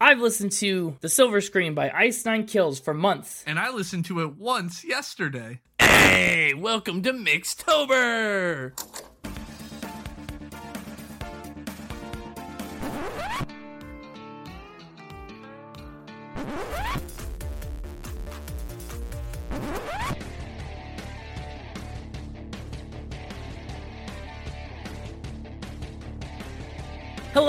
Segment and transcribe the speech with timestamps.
[0.00, 3.42] I've listened to The Silver Scream by Ice Nine Kills for months.
[3.48, 5.60] And I listened to it once yesterday.
[5.80, 8.74] Hey, welcome to Mixtober!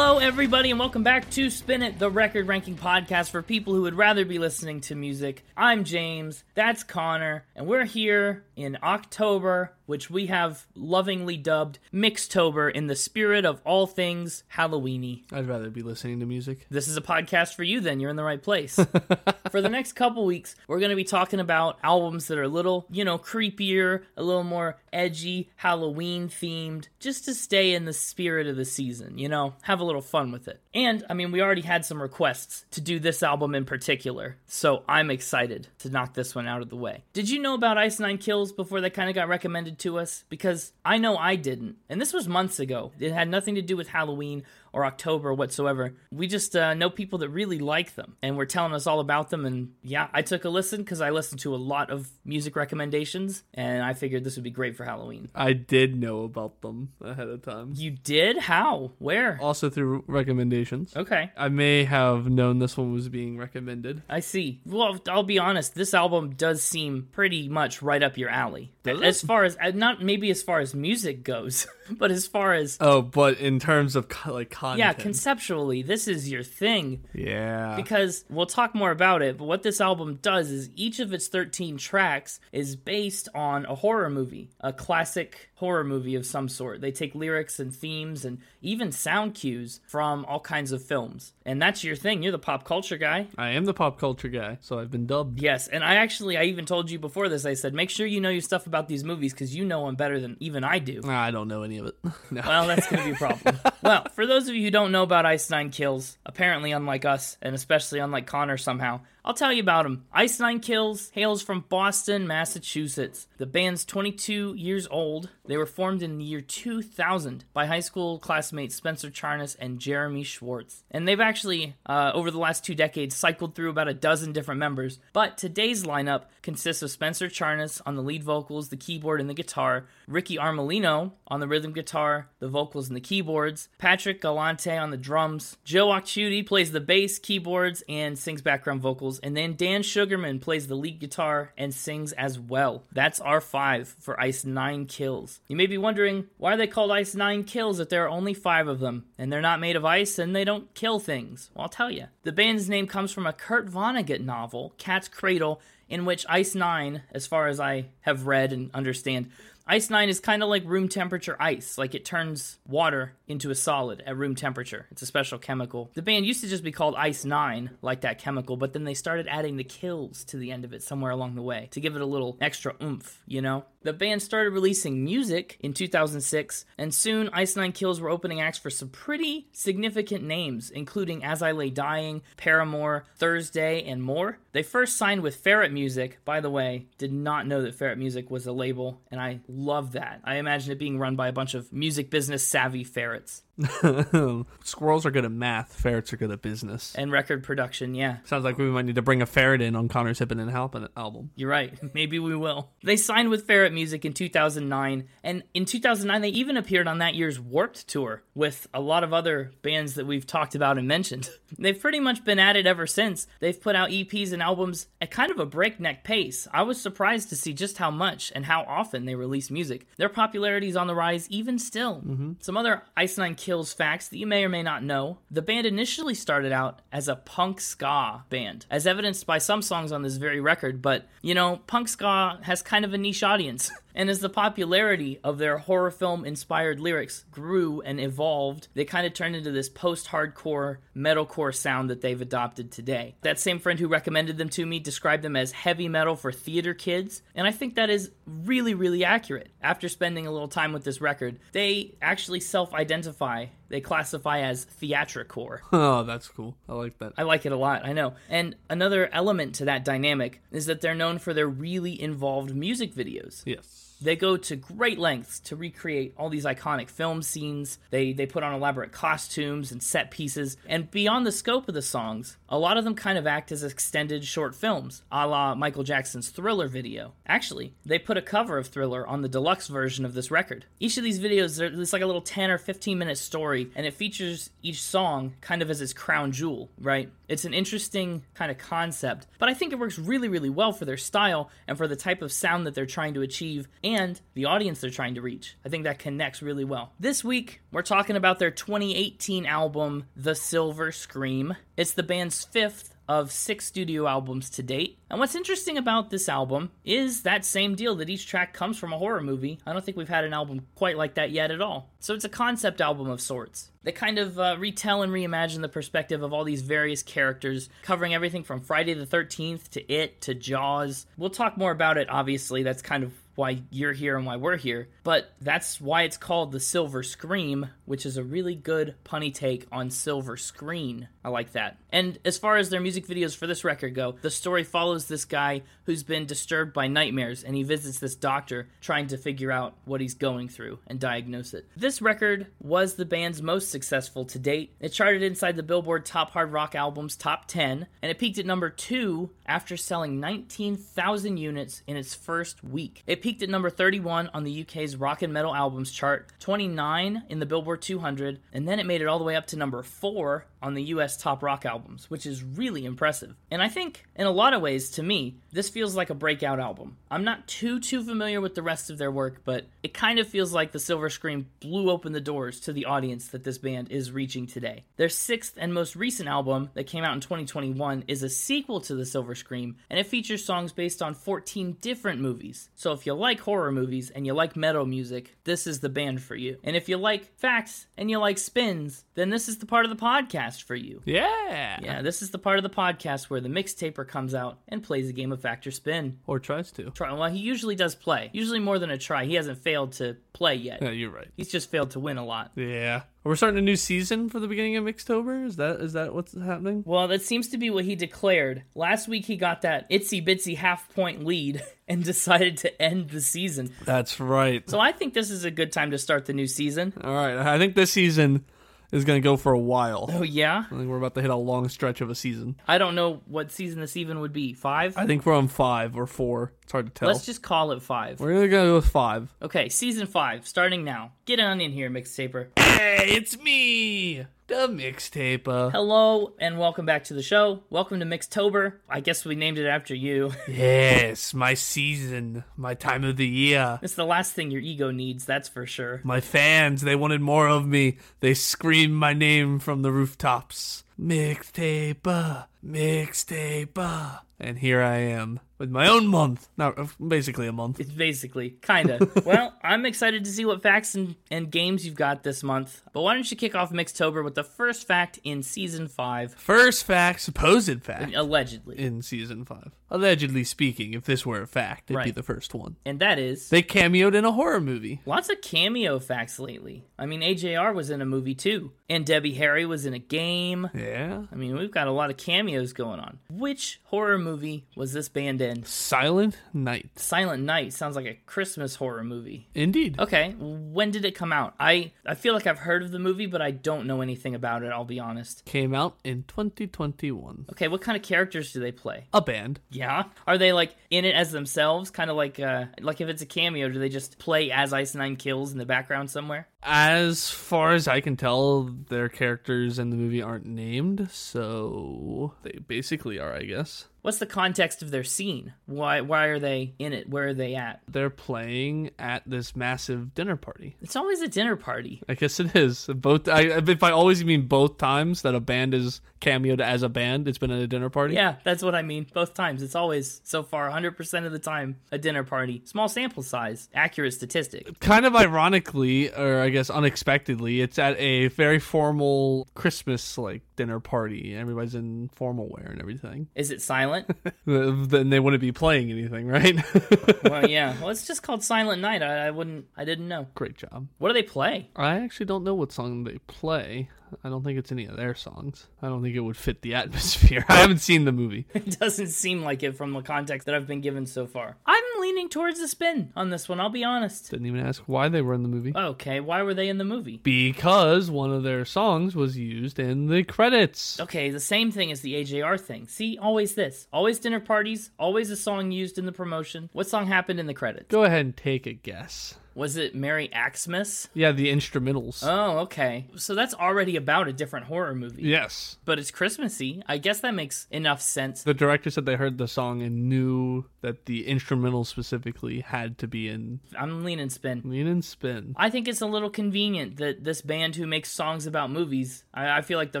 [0.08, 3.82] Hello, everybody, and welcome back to Spin It, the record ranking podcast for people who
[3.82, 5.44] would rather be listening to music.
[5.54, 12.70] I'm James, that's Connor, and we're here in October, which we have lovingly dubbed Mixtober
[12.70, 15.22] in the spirit of all things Halloweeny.
[15.32, 16.66] I'd rather be listening to music.
[16.68, 18.00] This is a podcast for you, then.
[18.00, 18.74] You're in the right place.
[19.50, 22.48] for the next couple weeks, we're going to be talking about albums that are a
[22.48, 27.92] little, you know, creepier, a little more edgy, Halloween themed, just to stay in the
[27.92, 30.60] spirit of the season, you know, have a little fun with it.
[30.74, 34.82] And, I mean, we already had some requests to do this album in particular, so
[34.88, 37.04] I'm excited to knock this one out of the way.
[37.12, 40.24] Did you know about Ice Nine Kills before they kind of got recommended to us?
[40.28, 42.92] Because I know I didn't, and this was months ago.
[42.98, 45.94] It had nothing to do with Halloween or October whatsoever.
[46.12, 49.30] We just uh, know people that really like them and were telling us all about
[49.30, 49.44] them.
[49.46, 53.42] And yeah, I took a listen because I listened to a lot of music recommendations
[53.54, 55.28] and I figured this would be great for Halloween.
[55.34, 57.72] I did know about them ahead of time.
[57.76, 58.38] You did?
[58.38, 58.92] How?
[58.98, 59.38] Where?
[59.40, 60.94] Also through recommendations.
[60.96, 61.30] Okay.
[61.36, 64.02] I may have known this one was being recommended.
[64.08, 64.60] I see.
[64.64, 68.72] Well, I'll be honest, this album does seem pretty much right up your alley.
[68.82, 69.26] Does as it?
[69.26, 73.02] far as, uh, not maybe as far as music goes, but as far as, Oh,
[73.02, 74.78] but in terms of like content.
[74.78, 77.04] yeah, conceptually, this is your thing.
[77.14, 77.76] yeah.
[77.76, 81.28] because we'll talk more about it, but what this album does is each of its
[81.28, 86.80] 13 tracks is based on a horror movie, a classic horror movie of some sort.
[86.80, 91.32] They take lyrics and themes and even sound cues from all kinds of films.
[91.44, 92.22] And that's your thing.
[92.22, 93.26] You're the pop culture guy.
[93.36, 95.40] I am the pop culture guy, so I've been dubbed.
[95.40, 97.44] Yes, and I actually I even told you before this.
[97.44, 99.96] I said make sure you know your stuff about these movies cuz you know them
[99.96, 101.02] better than even I do.
[101.04, 101.96] I don't know any of it.
[102.30, 102.42] no.
[102.46, 103.58] Well, that's going to be a problem.
[103.82, 107.36] well, for those of you who don't know about Ice Nine Kills, apparently unlike us,
[107.42, 110.06] and especially unlike Connor somehow, I'll tell you about them.
[110.10, 113.26] Ice Nine Kills hails from Boston, Massachusetts.
[113.36, 115.28] The band's 22 years old.
[115.44, 120.22] They were formed in the year 2000 by high school classmates Spencer Charnas and Jeremy
[120.22, 120.82] Schwartz.
[120.90, 124.60] And they've actually, uh, over the last two decades, cycled through about a dozen different
[124.60, 124.98] members.
[125.12, 129.34] But today's lineup consists of Spencer Charnas on the lead vocals, the keyboard, and the
[129.34, 134.90] guitar, Ricky Armellino on the rhythm guitar, the vocals, and the keyboards, Patrick Galante on
[134.90, 139.82] the drums, Joe Occhiuti plays the bass, keyboards, and sings background vocals, and then Dan
[139.82, 142.84] Sugarman plays the lead guitar and sings as well.
[142.92, 145.40] That's our five for Ice 9 Kills.
[145.48, 148.34] You may be wondering, why are they called Ice 9 Kills if there are only
[148.34, 151.50] five of them, and they're not made of ice and they don't kill things?
[151.54, 152.06] Well, I'll tell you.
[152.22, 157.02] The band's name comes from a Kurt Vonnegut novel, Cat's Cradle, in which Ice 9,
[157.12, 159.30] as far as I have read and understand,
[159.70, 163.54] Ice 9 is kind of like room temperature ice, like it turns water into a
[163.54, 164.86] solid at room temperature.
[164.90, 165.90] It's a special chemical.
[165.92, 168.94] The band used to just be called Ice 9, like that chemical, but then they
[168.94, 171.94] started adding the kills to the end of it somewhere along the way to give
[171.94, 173.66] it a little extra oomph, you know?
[173.82, 178.58] The band started releasing music in 2006, and soon Ice Nine Kills were opening acts
[178.58, 184.38] for some pretty significant names, including As I Lay Dying, Paramore, Thursday, and more.
[184.52, 188.30] They first signed with Ferret Music, by the way, did not know that Ferret Music
[188.30, 190.22] was a label, and I love that.
[190.24, 193.42] I imagine it being run by a bunch of music business savvy ferrets
[194.64, 195.74] Squirrels are good at math.
[195.74, 196.94] Ferrets are good at business.
[196.94, 198.18] and record production, yeah.
[198.24, 200.88] Sounds like we might need to bring a ferret in on Connor's Hippin' and Halpin
[200.96, 201.30] album.
[201.34, 201.72] You're right.
[201.94, 202.70] Maybe we will.
[202.82, 207.14] They signed with Ferret Music in 2009, and in 2009 they even appeared on that
[207.14, 211.28] year's Warped tour with a lot of other bands that we've talked about and mentioned.
[211.58, 213.26] They've pretty much been at it ever since.
[213.40, 216.46] They've put out EPs and albums at kind of a breakneck pace.
[216.52, 219.86] I was surprised to see just how much and how often they release music.
[219.96, 221.96] Their popularity is on the rise even still.
[221.96, 222.32] Mm-hmm.
[222.40, 225.16] Some other Ice Nine Kills facts that you may or may not know.
[225.30, 229.90] The band initially started out as a punk ska band, as evidenced by some songs
[229.90, 233.70] on this very record, but you know, punk ska has kind of a niche audience.
[233.98, 239.04] And as the popularity of their horror film inspired lyrics grew and evolved, they kind
[239.04, 243.16] of turned into this post hardcore, metalcore sound that they've adopted today.
[243.22, 246.74] That same friend who recommended them to me described them as heavy metal for theater
[246.74, 249.48] kids, and I think that is really, really accurate.
[249.60, 254.64] After spending a little time with this record, they actually self identify, they classify as
[254.80, 255.58] theatricore.
[255.88, 256.56] Oh, that's cool.
[256.68, 257.14] I like that.
[257.16, 258.14] I like it a lot, I know.
[258.28, 262.94] And another element to that dynamic is that they're known for their really involved music
[262.94, 263.42] videos.
[263.44, 263.87] Yes.
[264.00, 267.78] They go to great lengths to recreate all these iconic film scenes.
[267.90, 271.82] They they put on elaborate costumes and set pieces, and beyond the scope of the
[271.82, 275.82] songs, a lot of them kind of act as extended short films, a la Michael
[275.82, 277.12] Jackson's Thriller video.
[277.26, 280.64] Actually, they put a cover of Thriller on the deluxe version of this record.
[280.80, 283.94] Each of these videos, it's like a little 10 or 15 minute story, and it
[283.94, 287.10] features each song kind of as its crown jewel, right?
[287.28, 290.86] It's an interesting kind of concept, but I think it works really, really well for
[290.86, 294.46] their style and for the type of sound that they're trying to achieve and the
[294.46, 295.56] audience they're trying to reach.
[295.64, 296.92] I think that connects really well.
[296.98, 301.54] This week, we're talking about their 2018 album, The Silver Scream.
[301.76, 304.98] It's the band's fifth of six studio albums to date.
[305.10, 308.92] And what's interesting about this album is that same deal that each track comes from
[308.92, 309.58] a horror movie.
[309.66, 311.90] I don't think we've had an album quite like that yet at all.
[312.00, 313.70] So it's a concept album of sorts.
[313.82, 318.12] They kind of uh, retell and reimagine the perspective of all these various characters, covering
[318.12, 321.06] everything from Friday the 13th to It to Jaws.
[321.16, 322.62] We'll talk more about it, obviously.
[322.62, 324.88] That's kind of why you're here and why we're here.
[325.04, 329.64] But that's why it's called the Silver Scream, which is a really good punny take
[329.70, 331.08] on silver screen.
[331.24, 331.78] I like that.
[331.90, 335.24] And as far as their music videos for this record go, the story follows this
[335.24, 339.72] guy who's been disturbed by nightmares and he visits this doctor trying to figure out
[339.86, 341.66] what he's going through and diagnose it.
[341.74, 344.74] This record was the band's most successful to date.
[344.80, 348.44] It charted inside the Billboard Top Hard Rock Albums Top 10 and it peaked at
[348.44, 353.02] number 2 after selling 19,000 units in its first week.
[353.06, 357.38] It peaked at number 31 on the UK's Rock and Metal Albums chart, 29 in
[357.38, 360.44] the Billboard 200, and then it made it all the way up to number 4
[360.62, 363.36] on the US Top Rock Albums, which is really impressive.
[363.50, 366.60] And I think, in a lot of ways, to me, this feels like a breakout
[366.60, 366.96] album.
[367.10, 370.28] I'm not too, too familiar with the rest of their work, but it kind of
[370.28, 373.90] feels like the Silver Scream blew open the doors to the audience that this band
[373.90, 374.84] is reaching today.
[374.96, 378.94] Their sixth and most recent album, that came out in 2021, is a sequel to
[378.94, 382.68] the Silver Scream, and it features songs based on 14 different movies.
[382.74, 386.22] So if you like horror movies and you like metal music, this is the band
[386.22, 386.58] for you.
[386.62, 389.90] And if you like facts and you like spins, then this is the part of
[389.90, 391.02] the podcast for you.
[391.04, 391.78] Yeah.
[391.82, 395.08] Yeah, this is the part of the podcast where the mixtaper comes out and plays
[395.08, 396.18] a game of fact or spin.
[396.26, 396.90] Or tries to.
[396.90, 398.30] Try, well, he usually does play.
[398.32, 399.24] Usually more than a try.
[399.24, 400.82] He hasn't failed to play yet.
[400.82, 401.28] Yeah, you're right.
[401.36, 402.52] He's just failed to win a lot.
[402.56, 403.02] Yeah.
[403.24, 405.44] We're starting a new season for the beginning of Mixtober.
[405.44, 406.82] Is that is that what's happening?
[406.86, 408.62] Well, that seems to be what he declared.
[408.74, 413.20] Last week he got that itsy bitsy half point lead and decided to end the
[413.20, 413.74] season.
[413.84, 414.68] That's right.
[414.70, 416.94] So I think this is a good time to start the new season.
[417.02, 417.36] All right.
[417.36, 418.44] I think this season
[418.92, 420.08] is going to go for a while.
[420.12, 420.64] Oh yeah?
[420.66, 422.56] I think we're about to hit a long stretch of a season.
[422.66, 424.54] I don't know what season this even would be.
[424.54, 424.96] 5?
[424.96, 426.52] I think we're on five or four.
[426.62, 427.08] It's hard to tell.
[427.08, 428.20] Let's just call it 5.
[428.20, 429.34] We're gonna go with five.
[429.42, 431.12] Okay, season 5 starting now.
[431.26, 432.48] Get on in here, mixtaper.
[432.58, 435.68] Hey, it's me, the mixtaper.
[435.68, 435.70] Uh.
[435.70, 437.62] Hello and welcome back to the show.
[437.70, 438.74] Welcome to Mixtober.
[438.88, 440.32] I guess we named it after you.
[440.48, 443.78] Yes, my season, my time of the year.
[443.82, 446.00] it's the last thing your ego needs, that's for sure.
[446.02, 447.98] My fans, they wanted more of me.
[448.20, 450.84] They screamed my name from the rooftops.
[450.98, 454.20] Mixtaper, mixtaper.
[454.40, 456.48] And here I am with my own month.
[456.56, 457.80] Not uh, basically a month.
[457.80, 459.08] It's basically, kinda.
[459.24, 462.82] well, I'm excited to see what facts and, and games you've got this month.
[462.92, 466.84] But why don't you kick off Mixtober with the first fact in season five, First
[466.84, 468.14] fact, supposed fact.
[468.14, 469.72] allegedly, In season five.
[469.90, 472.76] Allegedly speaking, if this were a fact, it'd be the first one.
[472.84, 475.00] and that is They cameoed in a horror movie.
[475.06, 476.84] lots of cameo facts lately.
[476.98, 480.68] I mean, AJR was in a movie too, and Debbie Harry was in a game.
[480.74, 481.22] Yeah.
[481.32, 483.18] I mean, we've got a lot of cameos going on.
[483.30, 485.47] Which horror movie was this band in?
[485.64, 486.90] Silent Night.
[486.96, 489.48] Silent Night sounds like a Christmas horror movie.
[489.54, 489.98] Indeed.
[489.98, 491.54] Okay, when did it come out?
[491.58, 494.62] I I feel like I've heard of the movie, but I don't know anything about
[494.62, 494.72] it.
[494.72, 495.44] I'll be honest.
[495.44, 497.46] Came out in 2021.
[497.52, 499.06] Okay, what kind of characters do they play?
[499.12, 499.60] A band.
[499.70, 501.90] Yeah, are they like in it as themselves?
[501.90, 504.94] Kind of like uh like if it's a cameo, do they just play as Ice
[504.94, 506.48] Nine Kills in the background somewhere?
[506.62, 512.58] As far as I can tell, their characters in the movie aren't named, so they
[512.66, 513.86] basically are, I guess.
[514.08, 515.52] What's the context of their scene?
[515.66, 517.10] Why why are they in it?
[517.10, 517.82] Where are they at?
[517.88, 520.78] They're playing at this massive dinner party.
[520.80, 522.02] It's always a dinner party.
[522.08, 522.86] I guess it is.
[522.86, 523.28] Both.
[523.28, 527.28] I, if I always mean both times that a band is cameoed as a band,
[527.28, 528.14] it's been at a dinner party.
[528.14, 529.06] Yeah, that's what I mean.
[529.12, 529.62] Both times.
[529.62, 532.62] It's always so far 100% of the time a dinner party.
[532.64, 534.80] Small sample size, accurate statistic.
[534.80, 540.80] Kind of ironically, or I guess unexpectedly, it's at a very formal Christmas like dinner
[540.80, 541.34] party.
[541.34, 543.28] Everybody's in formal wear and everything.
[543.34, 544.10] Is it silent?
[544.44, 546.56] then they wouldn't be playing anything, right?
[547.24, 547.76] well, yeah.
[547.78, 549.02] Well, it's just called Silent Night.
[549.02, 549.66] I, I wouldn't.
[549.76, 550.26] I didn't know.
[550.34, 550.88] Great job.
[550.98, 551.70] What do they play?
[551.76, 553.88] I actually don't know what song they play.
[554.24, 555.68] I don't think it's any of their songs.
[555.80, 557.44] I don't think it would fit the atmosphere.
[557.48, 558.46] I haven't seen the movie.
[558.52, 561.56] It doesn't seem like it from the context that I've been given so far.
[561.66, 563.60] I'm leaning towards the spin on this one.
[563.60, 564.30] I'll be honest.
[564.30, 565.72] Didn't even ask why they were in the movie.
[565.76, 567.20] Okay, why were they in the movie?
[567.22, 570.98] Because one of their songs was used in the credits.
[571.00, 572.88] Okay, the same thing as the AJR thing.
[572.88, 573.88] See, always this.
[573.92, 576.70] Always dinner parties, always a song used in the promotion.
[576.72, 577.88] What song happened in the credits?
[577.88, 579.34] Go ahead and take a guess.
[579.58, 581.08] Was it Merry Xmas?
[581.14, 582.22] Yeah, the instrumentals.
[582.24, 583.06] Oh, okay.
[583.16, 585.22] So that's already about a different horror movie.
[585.24, 585.76] yes.
[585.84, 586.80] But it's Christmassy.
[586.86, 588.44] I guess that makes enough sense.
[588.44, 593.08] The director said they heard the song and knew that the instrumental specifically had to
[593.08, 594.62] be in I'm leaning spin.
[594.64, 595.54] Lean and Spin.
[595.56, 599.58] I think it's a little convenient that this band who makes songs about movies, I,
[599.58, 600.00] I feel like the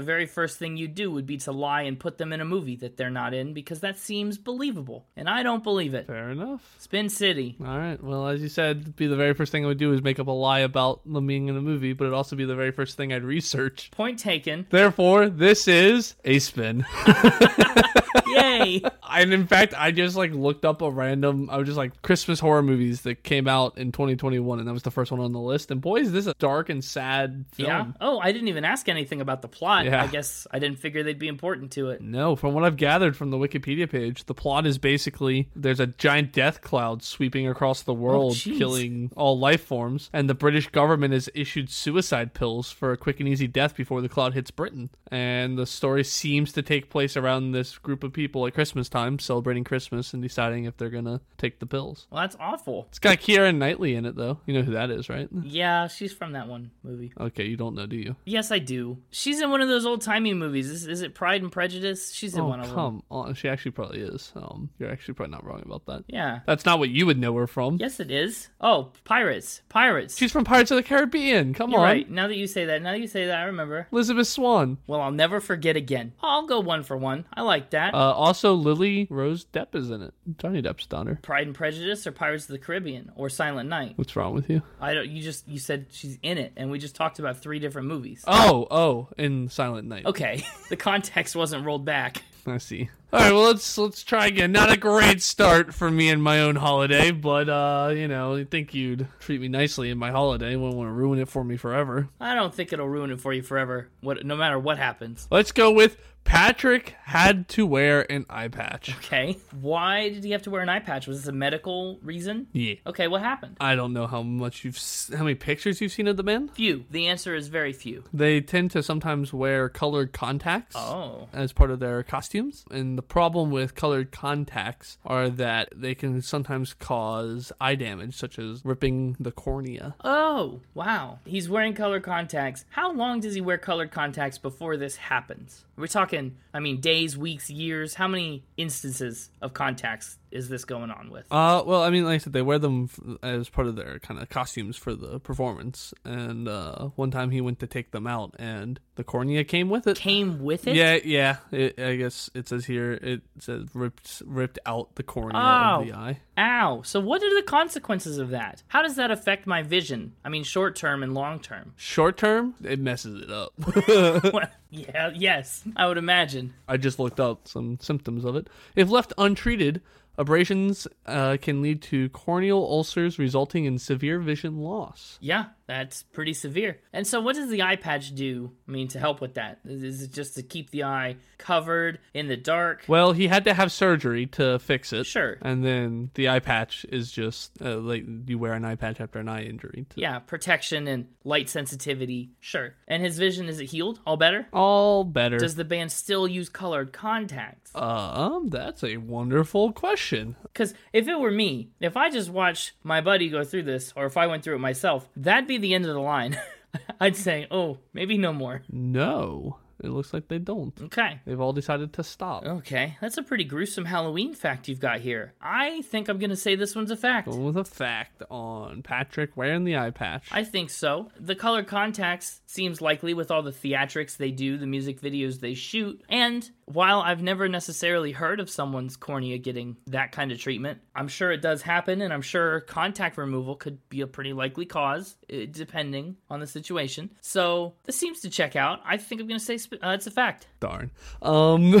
[0.00, 2.76] very first thing you'd do would be to lie and put them in a movie
[2.76, 5.06] that they're not in because that seems believable.
[5.16, 6.06] And I don't believe it.
[6.06, 6.76] Fair enough.
[6.78, 7.56] Spin City.
[7.60, 8.00] All right.
[8.00, 10.26] Well, as you said, be the very first thing I would do is make up
[10.26, 12.96] a lie about them being in the movie, but it'd also be the very first
[12.96, 13.90] thing I'd research.
[13.90, 14.66] Point taken.
[14.70, 16.84] Therefore, this is a spin.
[18.28, 18.82] Yay!
[19.10, 21.48] and in fact, I just like looked up a random.
[21.50, 24.82] I was just like Christmas horror movies that came out in 2021, and that was
[24.82, 25.70] the first one on the list.
[25.70, 27.68] And boy, is this a dark and sad film.
[27.68, 27.86] yeah.
[28.00, 29.84] Oh, I didn't even ask anything about the plot.
[29.84, 30.02] Yeah.
[30.02, 32.00] I guess I didn't figure they'd be important to it.
[32.00, 35.86] No, from what I've gathered from the Wikipedia page, the plot is basically there's a
[35.86, 38.58] giant death cloud sweeping across the oh, world, jeez.
[38.58, 43.20] killing all life forms, and the British government has issued suicide pills for a quick
[43.20, 44.90] and easy death before the cloud hits Britain.
[45.10, 49.18] And the story seems to take place around this group of people at Christmas time,
[49.20, 52.08] celebrating Christmas and deciding if they're gonna take the pills.
[52.10, 52.86] Well, that's awful.
[52.88, 54.38] It's got Keira Knightley in it, though.
[54.44, 55.28] You know who that is, right?
[55.44, 57.12] Yeah, she's from that one movie.
[57.20, 58.16] Okay, you don't know, do you?
[58.24, 58.98] Yes, I do.
[59.10, 60.68] She's in one of those old timey movies.
[60.68, 62.12] Is, is it Pride and Prejudice?
[62.12, 62.74] She's in Oh, one of them.
[62.74, 63.34] come on.
[63.34, 64.32] She actually probably is.
[64.34, 66.02] Um, you're actually probably not wrong about that.
[66.08, 66.40] Yeah.
[66.46, 67.76] That's not what you would know her from.
[67.78, 68.48] Yes, it is.
[68.60, 69.62] Oh, Pirates.
[69.68, 70.16] Pirates.
[70.16, 71.54] She's from Pirates of the Caribbean.
[71.54, 71.86] Come You're on.
[71.86, 72.10] right.
[72.10, 73.86] Now that you say that, now that you say that, I remember.
[73.92, 74.78] Elizabeth Swann.
[74.88, 76.12] Well, I'll never forget again.
[76.22, 77.26] I'll go one for one.
[77.32, 77.94] I like that.
[77.94, 80.14] Uh, Uh, also, Lily Rose Depp is in it.
[80.38, 81.18] Johnny Depp's daughter.
[81.20, 83.92] Pride and Prejudice or Pirates of the Caribbean or Silent Night.
[83.96, 84.62] What's wrong with you?
[84.80, 85.10] I don't.
[85.10, 88.24] You just you said she's in it, and we just talked about three different movies.
[88.26, 90.06] Oh, oh, in Silent Night.
[90.06, 92.22] Okay, the context wasn't rolled back.
[92.46, 92.88] I see.
[93.10, 94.52] All right, well let's let's try again.
[94.52, 98.44] Not a great start for me and my own holiday, but uh, you know, I
[98.44, 100.56] think you'd treat me nicely in my holiday.
[100.56, 102.08] Wouldn't want to ruin it for me forever.
[102.20, 103.88] I don't think it'll ruin it for you forever.
[104.02, 105.26] What, no matter what happens.
[105.30, 108.94] Let's go with Patrick had to wear an eye patch.
[108.98, 111.06] Okay, why did he have to wear an eye patch?
[111.06, 112.48] Was this a medical reason?
[112.52, 112.74] Yeah.
[112.86, 113.56] Okay, what happened?
[113.62, 116.48] I don't know how much you've, s- how many pictures you've seen of the man.
[116.48, 116.84] Few.
[116.90, 118.04] The answer is very few.
[118.12, 120.76] They tend to sometimes wear colored contacts.
[120.76, 121.28] Oh.
[121.32, 122.66] as part of their costumes.
[122.70, 128.40] And the problem with colored contacts are that they can sometimes cause eye damage, such
[128.40, 129.94] as ripping the cornea.
[130.02, 131.20] Oh, wow.
[131.24, 132.64] He's wearing colored contacts.
[132.70, 135.64] How long does he wear colored contacts before this happens?
[135.78, 137.94] We're talking, I mean, days, weeks, years.
[137.94, 141.24] How many instances of contacts is this going on with?
[141.30, 142.90] Uh, well, I mean, like I said, they wear them
[143.22, 145.94] as part of their kind of costumes for the performance.
[146.04, 149.86] And uh, one time he went to take them out, and the cornea came with
[149.86, 149.96] it.
[149.96, 150.74] Came with it?
[150.76, 151.36] Yeah, yeah.
[151.52, 155.80] It, I guess it says here it says ripped ripped out the cornea Oh.
[155.80, 156.20] of the eye.
[156.36, 156.82] Ow.
[156.82, 158.62] So, what are the consequences of that?
[158.68, 160.12] How does that affect my vision?
[160.24, 161.72] I mean, short term and long term.
[161.76, 163.52] Short term, it messes it up.
[164.32, 166.54] Well, yeah, yes, I would imagine.
[166.66, 168.48] I just looked up some symptoms of it.
[168.76, 169.80] If left untreated,
[170.16, 175.18] abrasions uh, can lead to corneal ulcers resulting in severe vision loss.
[175.20, 176.80] Yeah, that's pretty severe.
[176.92, 178.50] And so, what does the eye patch do?
[178.66, 179.60] I mean, to help with that?
[179.64, 182.82] Is it just to keep the eye covered in the dark?
[182.88, 185.04] Well, he had to have surgery to fix it.
[185.04, 185.38] Sure.
[185.42, 189.20] And then the eye patch is just uh, like you wear an eye patch after
[189.20, 189.86] an eye injury.
[189.90, 192.30] to- Yeah, protection and light sensitivity.
[192.40, 192.74] Sure.
[192.88, 194.00] And his vision is it healed?
[194.06, 194.46] All better?
[194.52, 195.38] All better.
[195.38, 197.70] Does the band still use colored contacts?
[197.74, 200.34] um, that's a wonderful question.
[200.42, 204.06] Because if it were me, if I just watched my buddy go through this, or
[204.06, 206.40] if I went through it myself, that'd be the end of the line.
[207.00, 208.62] I'd say, oh, maybe no more.
[208.70, 210.78] No, it looks like they don't.
[210.82, 211.20] Okay.
[211.24, 212.44] They've all decided to stop.
[212.44, 215.34] Okay, that's a pretty gruesome Halloween fact you've got here.
[215.40, 217.28] I think I'm going to say this one's a fact.
[217.28, 220.28] Going with a fact on Patrick wearing the eye patch.
[220.32, 221.10] I think so.
[221.18, 225.54] The color contacts seems likely with all the theatrics they do, the music videos they
[225.54, 230.80] shoot, and while I've never necessarily heard of someone's cornea getting that kind of treatment,
[230.94, 234.66] I'm sure it does happen, and I'm sure contact removal could be a pretty likely
[234.66, 237.10] cause, eh, depending on the situation.
[237.20, 238.80] So this seems to check out.
[238.84, 240.46] I think I'm going to say sp- uh, it's a fact.
[240.60, 240.90] Darn.
[241.22, 241.80] Um,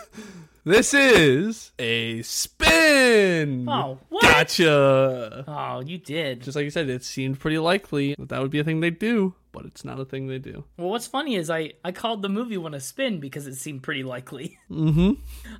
[0.64, 3.68] this is a spin.
[3.68, 4.22] Oh, what?
[4.22, 5.44] Gotcha.
[5.46, 6.42] Oh, you did.
[6.42, 8.98] Just like you said, it seemed pretty likely that that would be a thing they'd
[8.98, 9.34] do.
[9.56, 10.64] But it's not a thing they do.
[10.76, 13.82] Well, what's funny is I, I called the movie one a spin because it seemed
[13.82, 14.58] pretty likely.
[14.68, 15.12] Mm-hmm.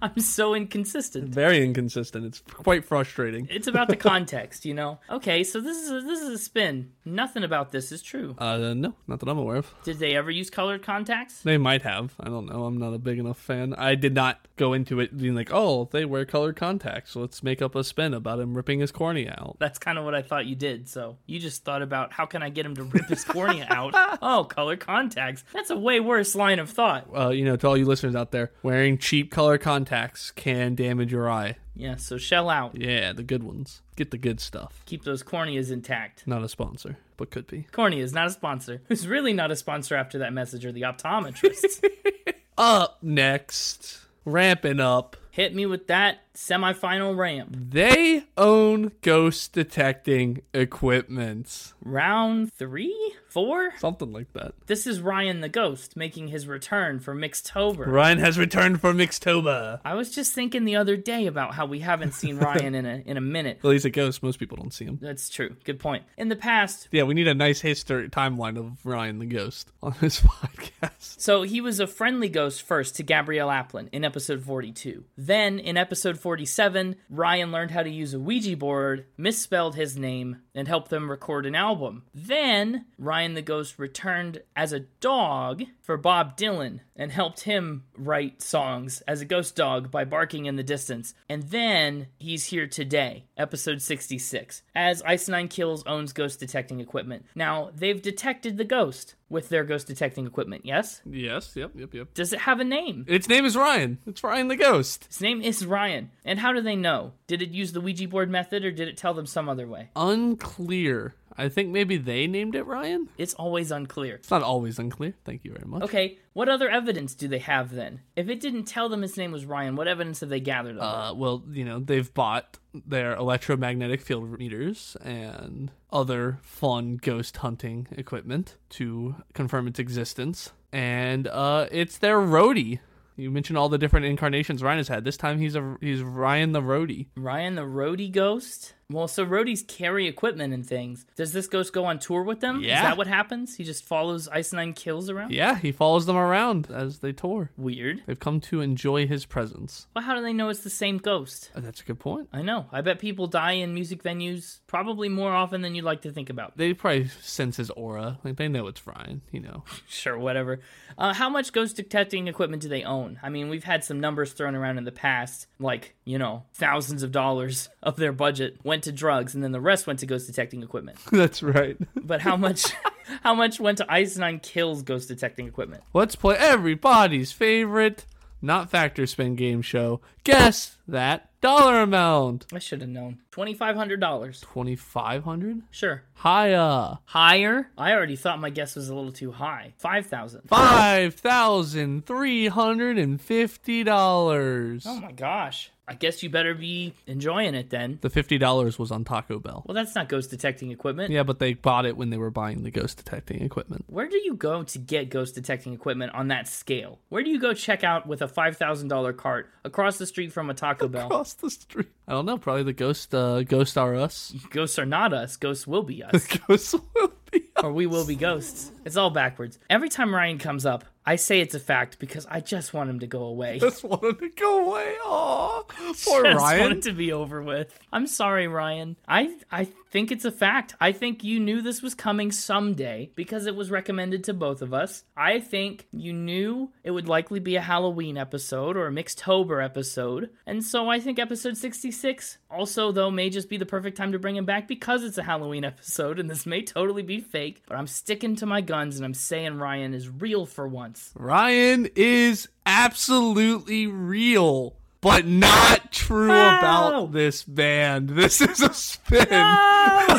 [0.02, 1.28] I'm so inconsistent.
[1.28, 2.26] Very inconsistent.
[2.26, 3.46] It's quite frustrating.
[3.50, 4.98] It's about the context, you know.
[5.08, 6.90] Okay, so this is a, this is a spin.
[7.04, 8.34] Nothing about this is true.
[8.36, 9.72] Uh, no, not that I'm aware of.
[9.84, 11.40] Did they ever use colored contacts?
[11.42, 12.14] They might have.
[12.18, 12.64] I don't know.
[12.64, 13.74] I'm not a big enough fan.
[13.74, 17.12] I did not go into it being like, oh, they wear colored contacts.
[17.12, 19.56] So let's make up a spin about him ripping his cornea out.
[19.60, 20.88] That's kind of what I thought you did.
[20.88, 23.86] So you just thought about how can I get him to rip his cornea out?
[23.95, 25.45] Oh, color contacts.
[25.52, 27.09] That's a way worse line of thought.
[27.14, 31.12] Uh, you know, to all you listeners out there, wearing cheap color contacts can damage
[31.12, 31.57] your eye.
[31.75, 32.81] Yeah, so shell out.
[32.81, 33.83] Yeah, the good ones.
[33.97, 34.83] Get the good stuff.
[34.87, 36.26] Keep those corneas intact.
[36.26, 37.66] Not a sponsor, but could be.
[37.73, 38.81] Cornea is not a sponsor.
[38.88, 41.85] Who's really not a sponsor after that message are the optometrists.
[42.59, 45.16] Up next, ramping up.
[45.31, 47.55] Hit me with that semifinal ramp.
[47.55, 51.75] They own ghost detecting equipment.
[51.85, 53.12] Round three?
[53.37, 53.75] Four?
[53.81, 54.55] Something like that.
[54.66, 57.87] This is Ryan the Ghost making his return for Mixtober.
[57.87, 59.78] Ryan has returned for Mixtober.
[59.85, 63.02] I was just thinking the other day about how we haven't seen Ryan in a
[63.05, 63.59] in a minute.
[63.61, 64.23] Well, he's a ghost.
[64.23, 64.99] Most people don't see him.
[65.02, 65.55] That's true.
[65.64, 66.05] Good point.
[66.16, 69.95] In the past, Yeah, we need a nice history timeline of Ryan the ghost on
[70.00, 71.21] this podcast.
[71.21, 75.05] so he was a friendly ghost first to Gabrielle Aplin in episode 42.
[75.19, 80.38] Then in episode 47, Ryan learned how to use a Ouija board, misspelled his name,
[80.55, 82.05] and helped them record an album.
[82.14, 88.42] Then Ryan the Ghost returned as a dog for Bob Dylan and helped him write
[88.42, 91.14] songs as a ghost dog by barking in the distance.
[91.28, 97.26] And then he's here today, episode 66, as Ice Nine Kills owns ghost detecting equipment.
[97.35, 101.02] Now, they've detected the ghost with their ghost detecting equipment, yes?
[101.04, 102.14] Yes, yep, yep, yep.
[102.14, 103.04] Does it have a name?
[103.09, 103.99] Its name is Ryan.
[104.06, 105.06] It's Ryan the ghost.
[105.09, 106.11] His name is Ryan.
[106.25, 107.12] And how do they know?
[107.26, 109.90] Did it use the Ouija board method or did it tell them some other way?
[109.97, 111.14] Unclear.
[111.38, 113.09] I think maybe they named it Ryan.
[113.19, 114.16] It's always unclear.
[114.16, 115.14] It's not always unclear.
[115.25, 115.83] Thank you very much.
[115.83, 118.00] Okay, what other evidence do they have then?
[118.14, 121.12] If it didn't tell them his name was Ryan, what evidence have they gathered of?
[121.12, 127.87] Uh, well, you know, they've bought their electromagnetic field meters and other fun ghost hunting
[127.93, 130.52] equipment to confirm its existence.
[130.73, 132.81] And uh, it's their roadie.
[133.16, 135.05] You mentioned all the different incarnations Ryan has had.
[135.05, 137.07] This time he's a he's Ryan the roadie.
[137.16, 138.75] Ryan the roadie ghost?
[138.88, 141.07] Well, so roadies carry equipment and things.
[141.16, 142.61] Does this ghost go on tour with them?
[142.61, 142.83] Is Yeah.
[142.83, 143.57] that what happens?
[143.57, 145.33] He just follows Ice Nine Kills around?
[145.33, 147.51] Yeah, he follows them around as they tour.
[147.57, 148.03] Weird.
[148.07, 149.88] They've come to enjoy his presence.
[149.94, 151.51] Well, how do they know it's the same ghost?
[151.53, 152.29] Uh, That's a good point.
[152.33, 152.66] I know.
[152.70, 156.31] I bet people die in music venues probably more often than you'd like to think
[156.31, 156.57] about.
[156.57, 158.18] They probably sense his aura.
[158.22, 159.64] Like they know it's Ryan, you know.
[159.88, 160.61] Sure, whatever.
[160.99, 163.18] Uh, how much ghost detecting equipment do they own?
[163.22, 167.03] I mean, we've had some numbers thrown around in the past, like, you know, thousands
[167.03, 170.26] of dollars of their budget went to drugs and then the rest went to ghost
[170.26, 170.98] detecting equipment.
[171.10, 171.78] That's right.
[171.94, 172.66] But how much
[173.22, 175.82] how much went to Ice Nine Kills ghost detecting equipment?
[175.94, 178.04] Let's play everybody's favorite
[178.42, 180.02] not factor spin game show.
[180.24, 182.44] Guess that dollar amount.
[182.52, 183.22] I should have known.
[183.32, 184.42] $2500.
[184.42, 185.62] Twenty five hundred.
[185.70, 186.02] Sure.
[186.12, 186.98] Higher.
[187.06, 187.70] Higher?
[187.78, 189.72] I already thought my guess was a little too high.
[189.78, 190.42] 5000.
[190.48, 194.84] Five thousand three hundred and fifty dollars.
[194.86, 195.70] Oh my gosh.
[195.88, 197.99] I guess you better be enjoying it then.
[198.01, 199.62] The fifty dollars was on Taco Bell.
[199.66, 201.11] Well, that's not ghost detecting equipment.
[201.12, 203.85] Yeah, but they bought it when they were buying the ghost detecting equipment.
[203.87, 206.99] Where do you go to get ghost detecting equipment on that scale?
[207.09, 210.55] Where do you go check out with a $5,000 cart across the street from a
[210.55, 211.07] Taco Bell?
[211.07, 211.88] Across the street.
[212.09, 212.38] I don't know.
[212.38, 213.14] Probably the ghost.
[213.14, 214.35] Uh, ghost are us.
[214.51, 216.27] Ghosts are not us, ghosts will be us.
[216.49, 217.14] Ghosts will be.
[217.62, 218.70] or we will be ghosts.
[218.84, 219.58] It's all backwards.
[219.70, 223.00] Every time Ryan comes up, I say it's a fact because I just want him
[223.00, 223.58] to go away.
[223.60, 224.96] Just want him to go away.
[225.04, 226.72] Aw, poor just want Ryan.
[226.72, 227.78] it to be over with.
[227.92, 228.96] I'm sorry, Ryan.
[229.06, 230.75] I I think it's a fact.
[230.81, 234.75] I think you knew this was coming someday because it was recommended to both of
[234.75, 235.05] us.
[235.16, 240.31] I think you knew it would likely be a Halloween episode or a Mixtober episode.
[240.46, 244.18] And so I think episode 66 also though may just be the perfect time to
[244.18, 247.77] bring him back because it's a Halloween episode and this may totally be fake, but
[247.77, 251.12] I'm sticking to my guns and I'm saying Ryan is real for once.
[251.16, 258.09] Ryan is absolutely real, but not true about this band.
[258.09, 259.25] This is a spin.
[259.31, 260.19] No!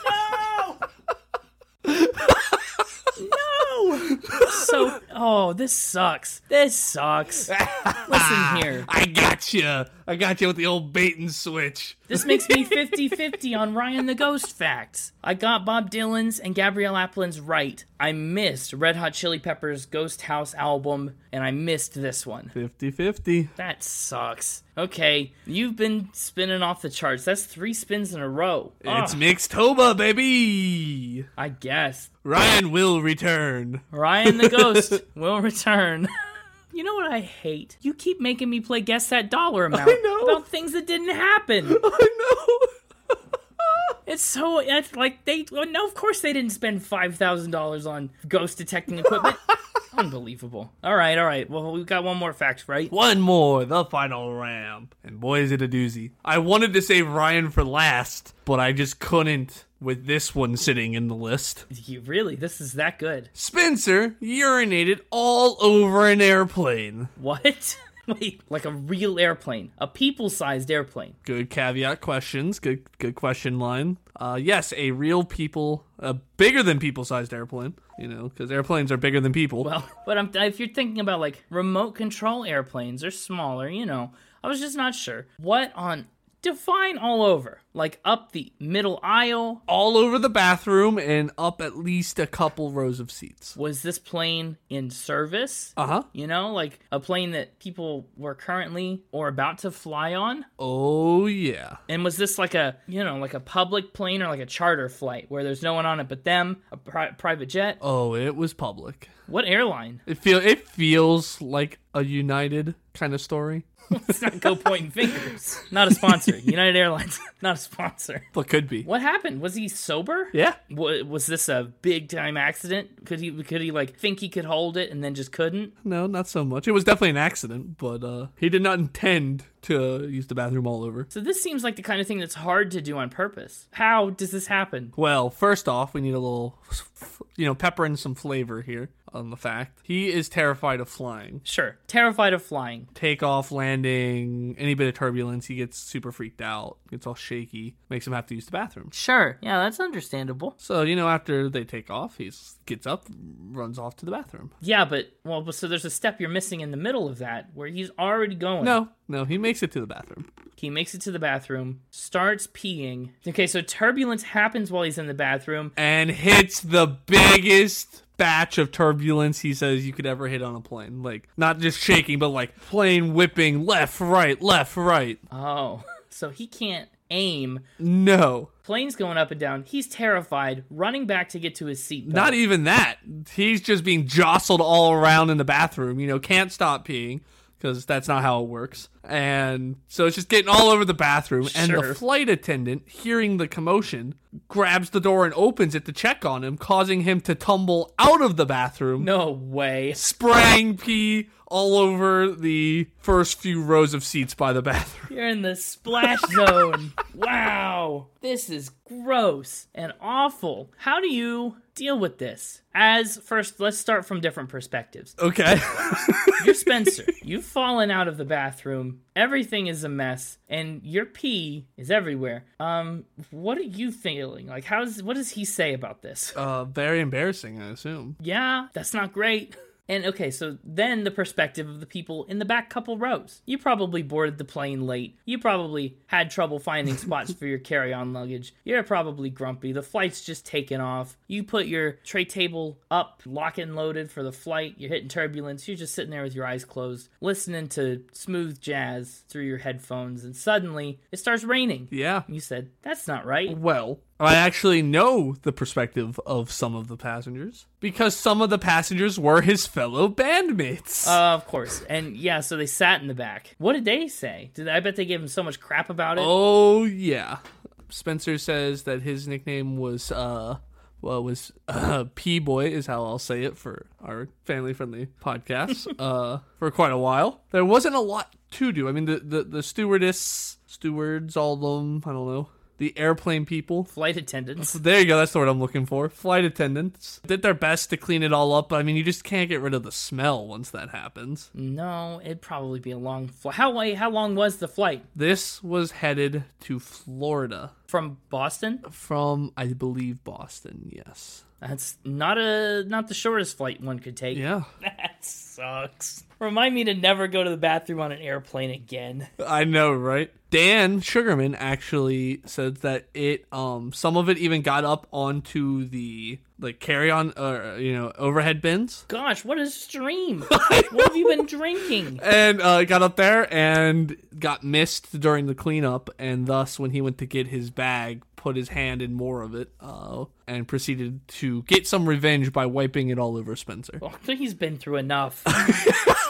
[1.84, 1.98] no!
[3.20, 4.18] No!
[4.48, 6.40] So, Oh, this sucks.
[6.48, 7.48] This sucks.
[7.48, 8.84] Listen here.
[8.88, 9.84] I got you.
[10.06, 11.98] I got you with the old bait and switch.
[12.06, 15.12] This makes me 50 50 on Ryan the Ghost facts.
[15.22, 17.84] I got Bob Dylan's and Gabrielle Aplin's right.
[18.00, 22.48] I missed Red Hot Chili Peppers' Ghost House album, and I missed this one.
[22.54, 23.50] 50 50.
[23.56, 24.62] That sucks.
[24.78, 27.24] Okay, you've been spinning off the charts.
[27.24, 28.72] That's three spins in a row.
[28.80, 31.26] It's Ugh, Mixtoba, baby.
[31.36, 32.08] I guess.
[32.22, 33.80] Ryan will return.
[33.90, 36.08] Ryan the Ghost will return.
[36.70, 37.76] You know what I hate?
[37.80, 40.18] You keep making me play guess that dollar amount I know.
[40.20, 41.66] about things that didn't happen.
[41.82, 43.16] I know.
[44.06, 47.84] It's so it's like they well, no, of course they didn't spend five thousand dollars
[47.84, 49.36] on ghost detecting equipment.
[49.92, 50.72] Unbelievable.
[50.82, 51.48] All right, all right.
[51.50, 52.90] Well, we've got one more fact, right?
[52.90, 54.94] One more, the final ramp.
[55.04, 56.12] And boy, is it a doozy.
[56.24, 60.94] I wanted to save Ryan for last, but I just couldn't with this one sitting
[60.94, 61.64] in the list.
[61.70, 62.34] You really?
[62.34, 63.30] This is that good?
[63.32, 67.08] Spencer urinated all over an airplane.
[67.16, 67.78] What?
[68.08, 71.14] Wait, like a real airplane, a people-sized airplane.
[71.24, 72.58] Good caveat questions.
[72.58, 73.98] Good good question line.
[74.16, 77.74] Uh, yes, a real people, a bigger than people-sized airplane.
[77.98, 79.62] You know, because airplanes are bigger than people.
[79.62, 83.68] Well, but I'm, if you're thinking about like remote control airplanes, they're smaller.
[83.68, 84.12] You know,
[84.42, 85.26] I was just not sure.
[85.36, 86.06] What on
[86.42, 87.60] define all over?
[87.74, 89.62] Like up the middle aisle?
[89.68, 93.56] all over the bathroom and up at least a couple rows of seats.
[93.56, 95.72] Was this plane in service?
[95.76, 96.02] Uh huh.
[96.12, 100.44] You know, like a plane that people were currently or about to fly on?
[100.58, 101.76] Oh yeah.
[101.88, 104.88] And was this like a, you know, like a public plane or like a charter
[104.88, 107.78] flight where there's no one on it but them, a pri- private jet?
[107.80, 109.08] Oh, it was public.
[109.26, 110.00] What airline?
[110.06, 115.58] It feel it feels like a United kind of story, Let's not go pointing fingers.
[115.70, 116.36] Not a sponsor.
[116.42, 118.22] United Airlines, not a sponsor.
[118.34, 118.82] but could be.
[118.82, 119.40] What happened?
[119.40, 120.28] Was he sober?
[120.34, 120.56] Yeah.
[120.70, 123.06] Wa- Was this a big time accident?
[123.06, 125.72] Could he could he like think he could hold it and then just couldn't?
[125.84, 126.68] No, not so much.
[126.68, 130.66] It was definitely an accident, but uh, he did not intend to use the bathroom
[130.66, 131.06] all over.
[131.08, 133.68] So this seems like the kind of thing that's hard to do on purpose.
[133.72, 134.92] How does this happen?
[134.96, 136.58] Well, first off, we need a little,
[137.36, 141.40] you know, pepper in some flavor here on the fact he is terrified of flying.
[141.42, 142.86] Sure, terrified of flying.
[142.94, 148.06] takeoff, landing, any bit of turbulence, he gets super freaked out, gets all shaky, makes
[148.06, 148.90] him have to use the bathroom.
[148.92, 150.54] Sure, yeah, that's understandable.
[150.58, 152.30] So, you know, after they take off, he
[152.66, 153.06] gets up,
[153.50, 154.52] runs off to the bathroom.
[154.60, 157.68] Yeah, but well, so there's a step you're missing in the middle of that where
[157.68, 158.64] he's already going.
[158.64, 160.30] No, no, he makes it to the bathroom.
[160.58, 163.10] He makes it to the bathroom, starts peeing.
[163.28, 165.70] Okay, so turbulence happens while he's in the bathroom.
[165.76, 170.60] And hits the biggest batch of turbulence he says you could ever hit on a
[170.60, 171.04] plane.
[171.04, 175.20] Like, not just shaking, but like plane whipping left, right, left, right.
[175.30, 177.60] Oh, so he can't aim.
[177.78, 179.62] No, Plane's going up and down.
[179.62, 182.08] He's terrified, running back to get to his seat.
[182.08, 182.96] not even that.
[183.32, 186.00] He's just being jostled all around in the bathroom.
[186.00, 187.20] You know, can't stop peeing
[187.58, 188.88] because that's not how it works.
[189.04, 191.48] And so it's just getting all over the bathroom.
[191.56, 191.88] And Sure.
[191.88, 194.14] the flight attendant, hearing the commotion,
[194.48, 198.20] grabs the door and opens it to check on him, causing him to tumble out
[198.22, 199.92] of the bathroom, No way.
[199.94, 205.16] spraying pee all over the first few rows of seats by the bathroom.
[205.18, 206.92] You're in the splash zone.
[207.14, 208.06] Wow.
[208.20, 210.70] This is gross and awful.
[210.76, 212.60] How do you deal with this?
[212.74, 215.14] As first, let's start from different perspectives.
[215.18, 215.58] Okay.
[216.44, 217.04] You're Spencer.
[217.22, 219.00] You've fallen out of the bathroom.
[219.16, 222.44] Everything is a mess, and your pee is everywhere.
[222.60, 224.46] Um, what are you feeling?
[224.46, 226.32] Like, how's what does he say about this?
[226.36, 228.16] uh, very embarrassing, I assume.
[228.20, 229.56] Yeah, that's not great.
[229.88, 233.40] And okay, so then the perspective of the people in the back couple rows.
[233.46, 235.18] You probably boarded the plane late.
[235.24, 238.54] You probably had trouble finding spots for your carry on luggage.
[238.64, 239.72] You're probably grumpy.
[239.72, 241.16] The flight's just taken off.
[241.26, 244.74] You put your tray table up, lock and loaded for the flight.
[244.76, 245.66] You're hitting turbulence.
[245.66, 250.24] You're just sitting there with your eyes closed, listening to smooth jazz through your headphones.
[250.24, 251.88] And suddenly it starts raining.
[251.90, 252.22] Yeah.
[252.28, 253.56] You said, That's not right.
[253.56, 258.58] Well, I actually know the perspective of some of the passengers because some of the
[258.58, 261.06] passengers were his fellow bandmates.
[261.06, 261.82] Uh, of course.
[261.88, 263.54] And yeah, so they sat in the back.
[263.58, 264.50] What did they say?
[264.54, 266.24] Did I bet they gave him so much crap about it?
[266.24, 267.38] oh yeah.
[267.90, 270.58] Spencer says that his nickname was uh
[271.00, 275.86] well was uh P boy is how I'll say it for our family friendly podcast.
[275.98, 277.42] uh for quite a while.
[277.52, 278.88] There wasn't a lot to do.
[278.88, 282.48] I mean the the, the stewardess stewards all of them, I don't know.
[282.78, 283.84] The airplane people.
[283.84, 284.72] Flight attendants.
[284.88, 285.18] There you go.
[285.18, 286.08] That's the word I'm looking for.
[286.08, 288.68] Flight attendants did their best to clean it all up.
[288.70, 291.50] But I mean, you just can't get rid of the smell once that happens.
[291.54, 293.54] No, it'd probably be a long flight.
[293.56, 298.80] How how long was the flight This was headed to Florida from Boston?
[298.90, 300.90] from, I believe, Boston.
[300.92, 301.44] Yes.
[301.60, 304.38] That's not a not the shortest flight one could take.
[304.38, 304.62] Yeah.
[304.80, 306.22] That sucks.
[306.38, 309.26] Remind me to never go to the bathroom on an airplane again.
[309.44, 310.30] I know, right?
[310.50, 316.38] Dan Sugarman actually said that it um some of it even got up onto the
[316.60, 320.40] like carry on uh you know overhead bins Gosh, what a stream!
[320.48, 322.20] what have you been drinking?
[322.22, 327.00] and uh got up there and got missed during the cleanup and thus when he
[327.00, 331.20] went to get his bag put his hand in more of it uh and proceeded
[331.28, 333.98] to get some revenge by wiping it all over Spencer.
[334.00, 335.42] Oh, he's been through enough.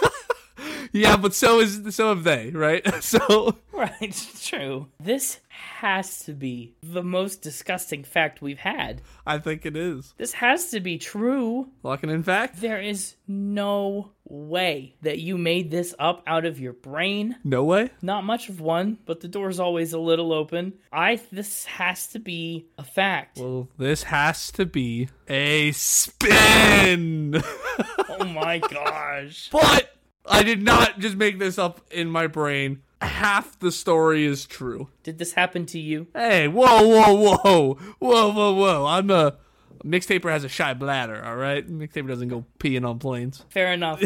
[0.93, 2.83] Yeah, but so is so have they, right?
[3.03, 4.89] So right, true.
[5.01, 9.03] This has to be the most disgusting fact we've had.
[9.27, 10.15] I think it is.
[10.17, 11.69] This has to be true.
[11.83, 12.61] Locking in fact?
[12.61, 17.37] There is no way that you made this up out of your brain.
[17.45, 17.91] No way.
[18.03, 20.75] Not much of one, but the door's always a little open.
[20.93, 23.39] I this has to be a fact.
[23.39, 27.43] Well, this has to be a spin.
[28.09, 29.49] oh my gosh.
[29.51, 29.98] but
[30.31, 32.83] I did not just make this up in my brain.
[33.01, 34.89] Half the story is true.
[35.03, 36.09] Did this happen to you?
[36.15, 38.87] Hey, whoa, whoa, whoa, whoa, whoa, whoa!
[38.87, 39.37] I'm a
[39.85, 41.25] mixtaper has a shy bladder.
[41.25, 43.45] All right, mixtaper doesn't go peeing on planes.
[43.51, 44.03] Fair enough.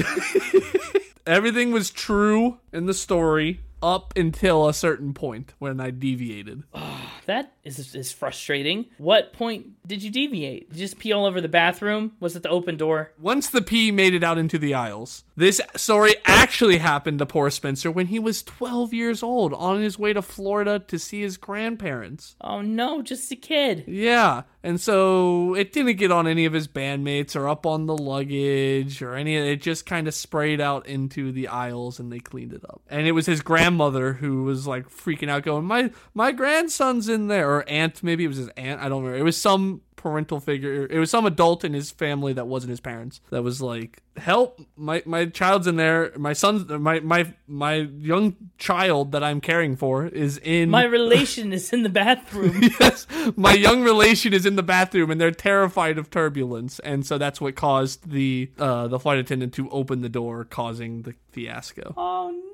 [1.26, 6.62] Everything was true in the story up until a certain point when I deviated.
[7.26, 8.86] that is is frustrating.
[8.98, 10.70] What point did you deviate?
[10.70, 12.12] Did you just pee all over the bathroom?
[12.20, 13.12] Was it the open door?
[13.20, 17.50] Once the pee made it out into the aisles, this story actually happened to poor
[17.50, 21.36] Spencer when he was 12 years old on his way to Florida to see his
[21.36, 22.36] grandparents.
[22.40, 23.84] Oh no, just a kid.
[23.86, 27.96] Yeah, and so it didn't get on any of his bandmates or up on the
[27.96, 32.52] luggage or any it just kind of sprayed out into the aisles and they cleaned
[32.52, 32.80] it up.
[32.88, 37.28] And it was his grandmother who was like freaking out going, "My my grandson's in
[37.28, 39.18] there." Or aunt, maybe it was his aunt, I don't remember.
[39.18, 40.86] It was some parental figure.
[40.90, 44.60] It was some adult in his family that wasn't his parents that was like, "Help!
[44.76, 46.12] My my child's in there.
[46.16, 51.52] My son's my my my young child that I'm caring for is in My relation
[51.52, 52.60] is in the bathroom.
[52.80, 57.16] yes, my young relation is in the bathroom and they're terrified of turbulence, and so
[57.16, 61.94] that's what caused the uh, the flight attendant to open the door, causing the fiasco.
[61.96, 62.51] Oh no,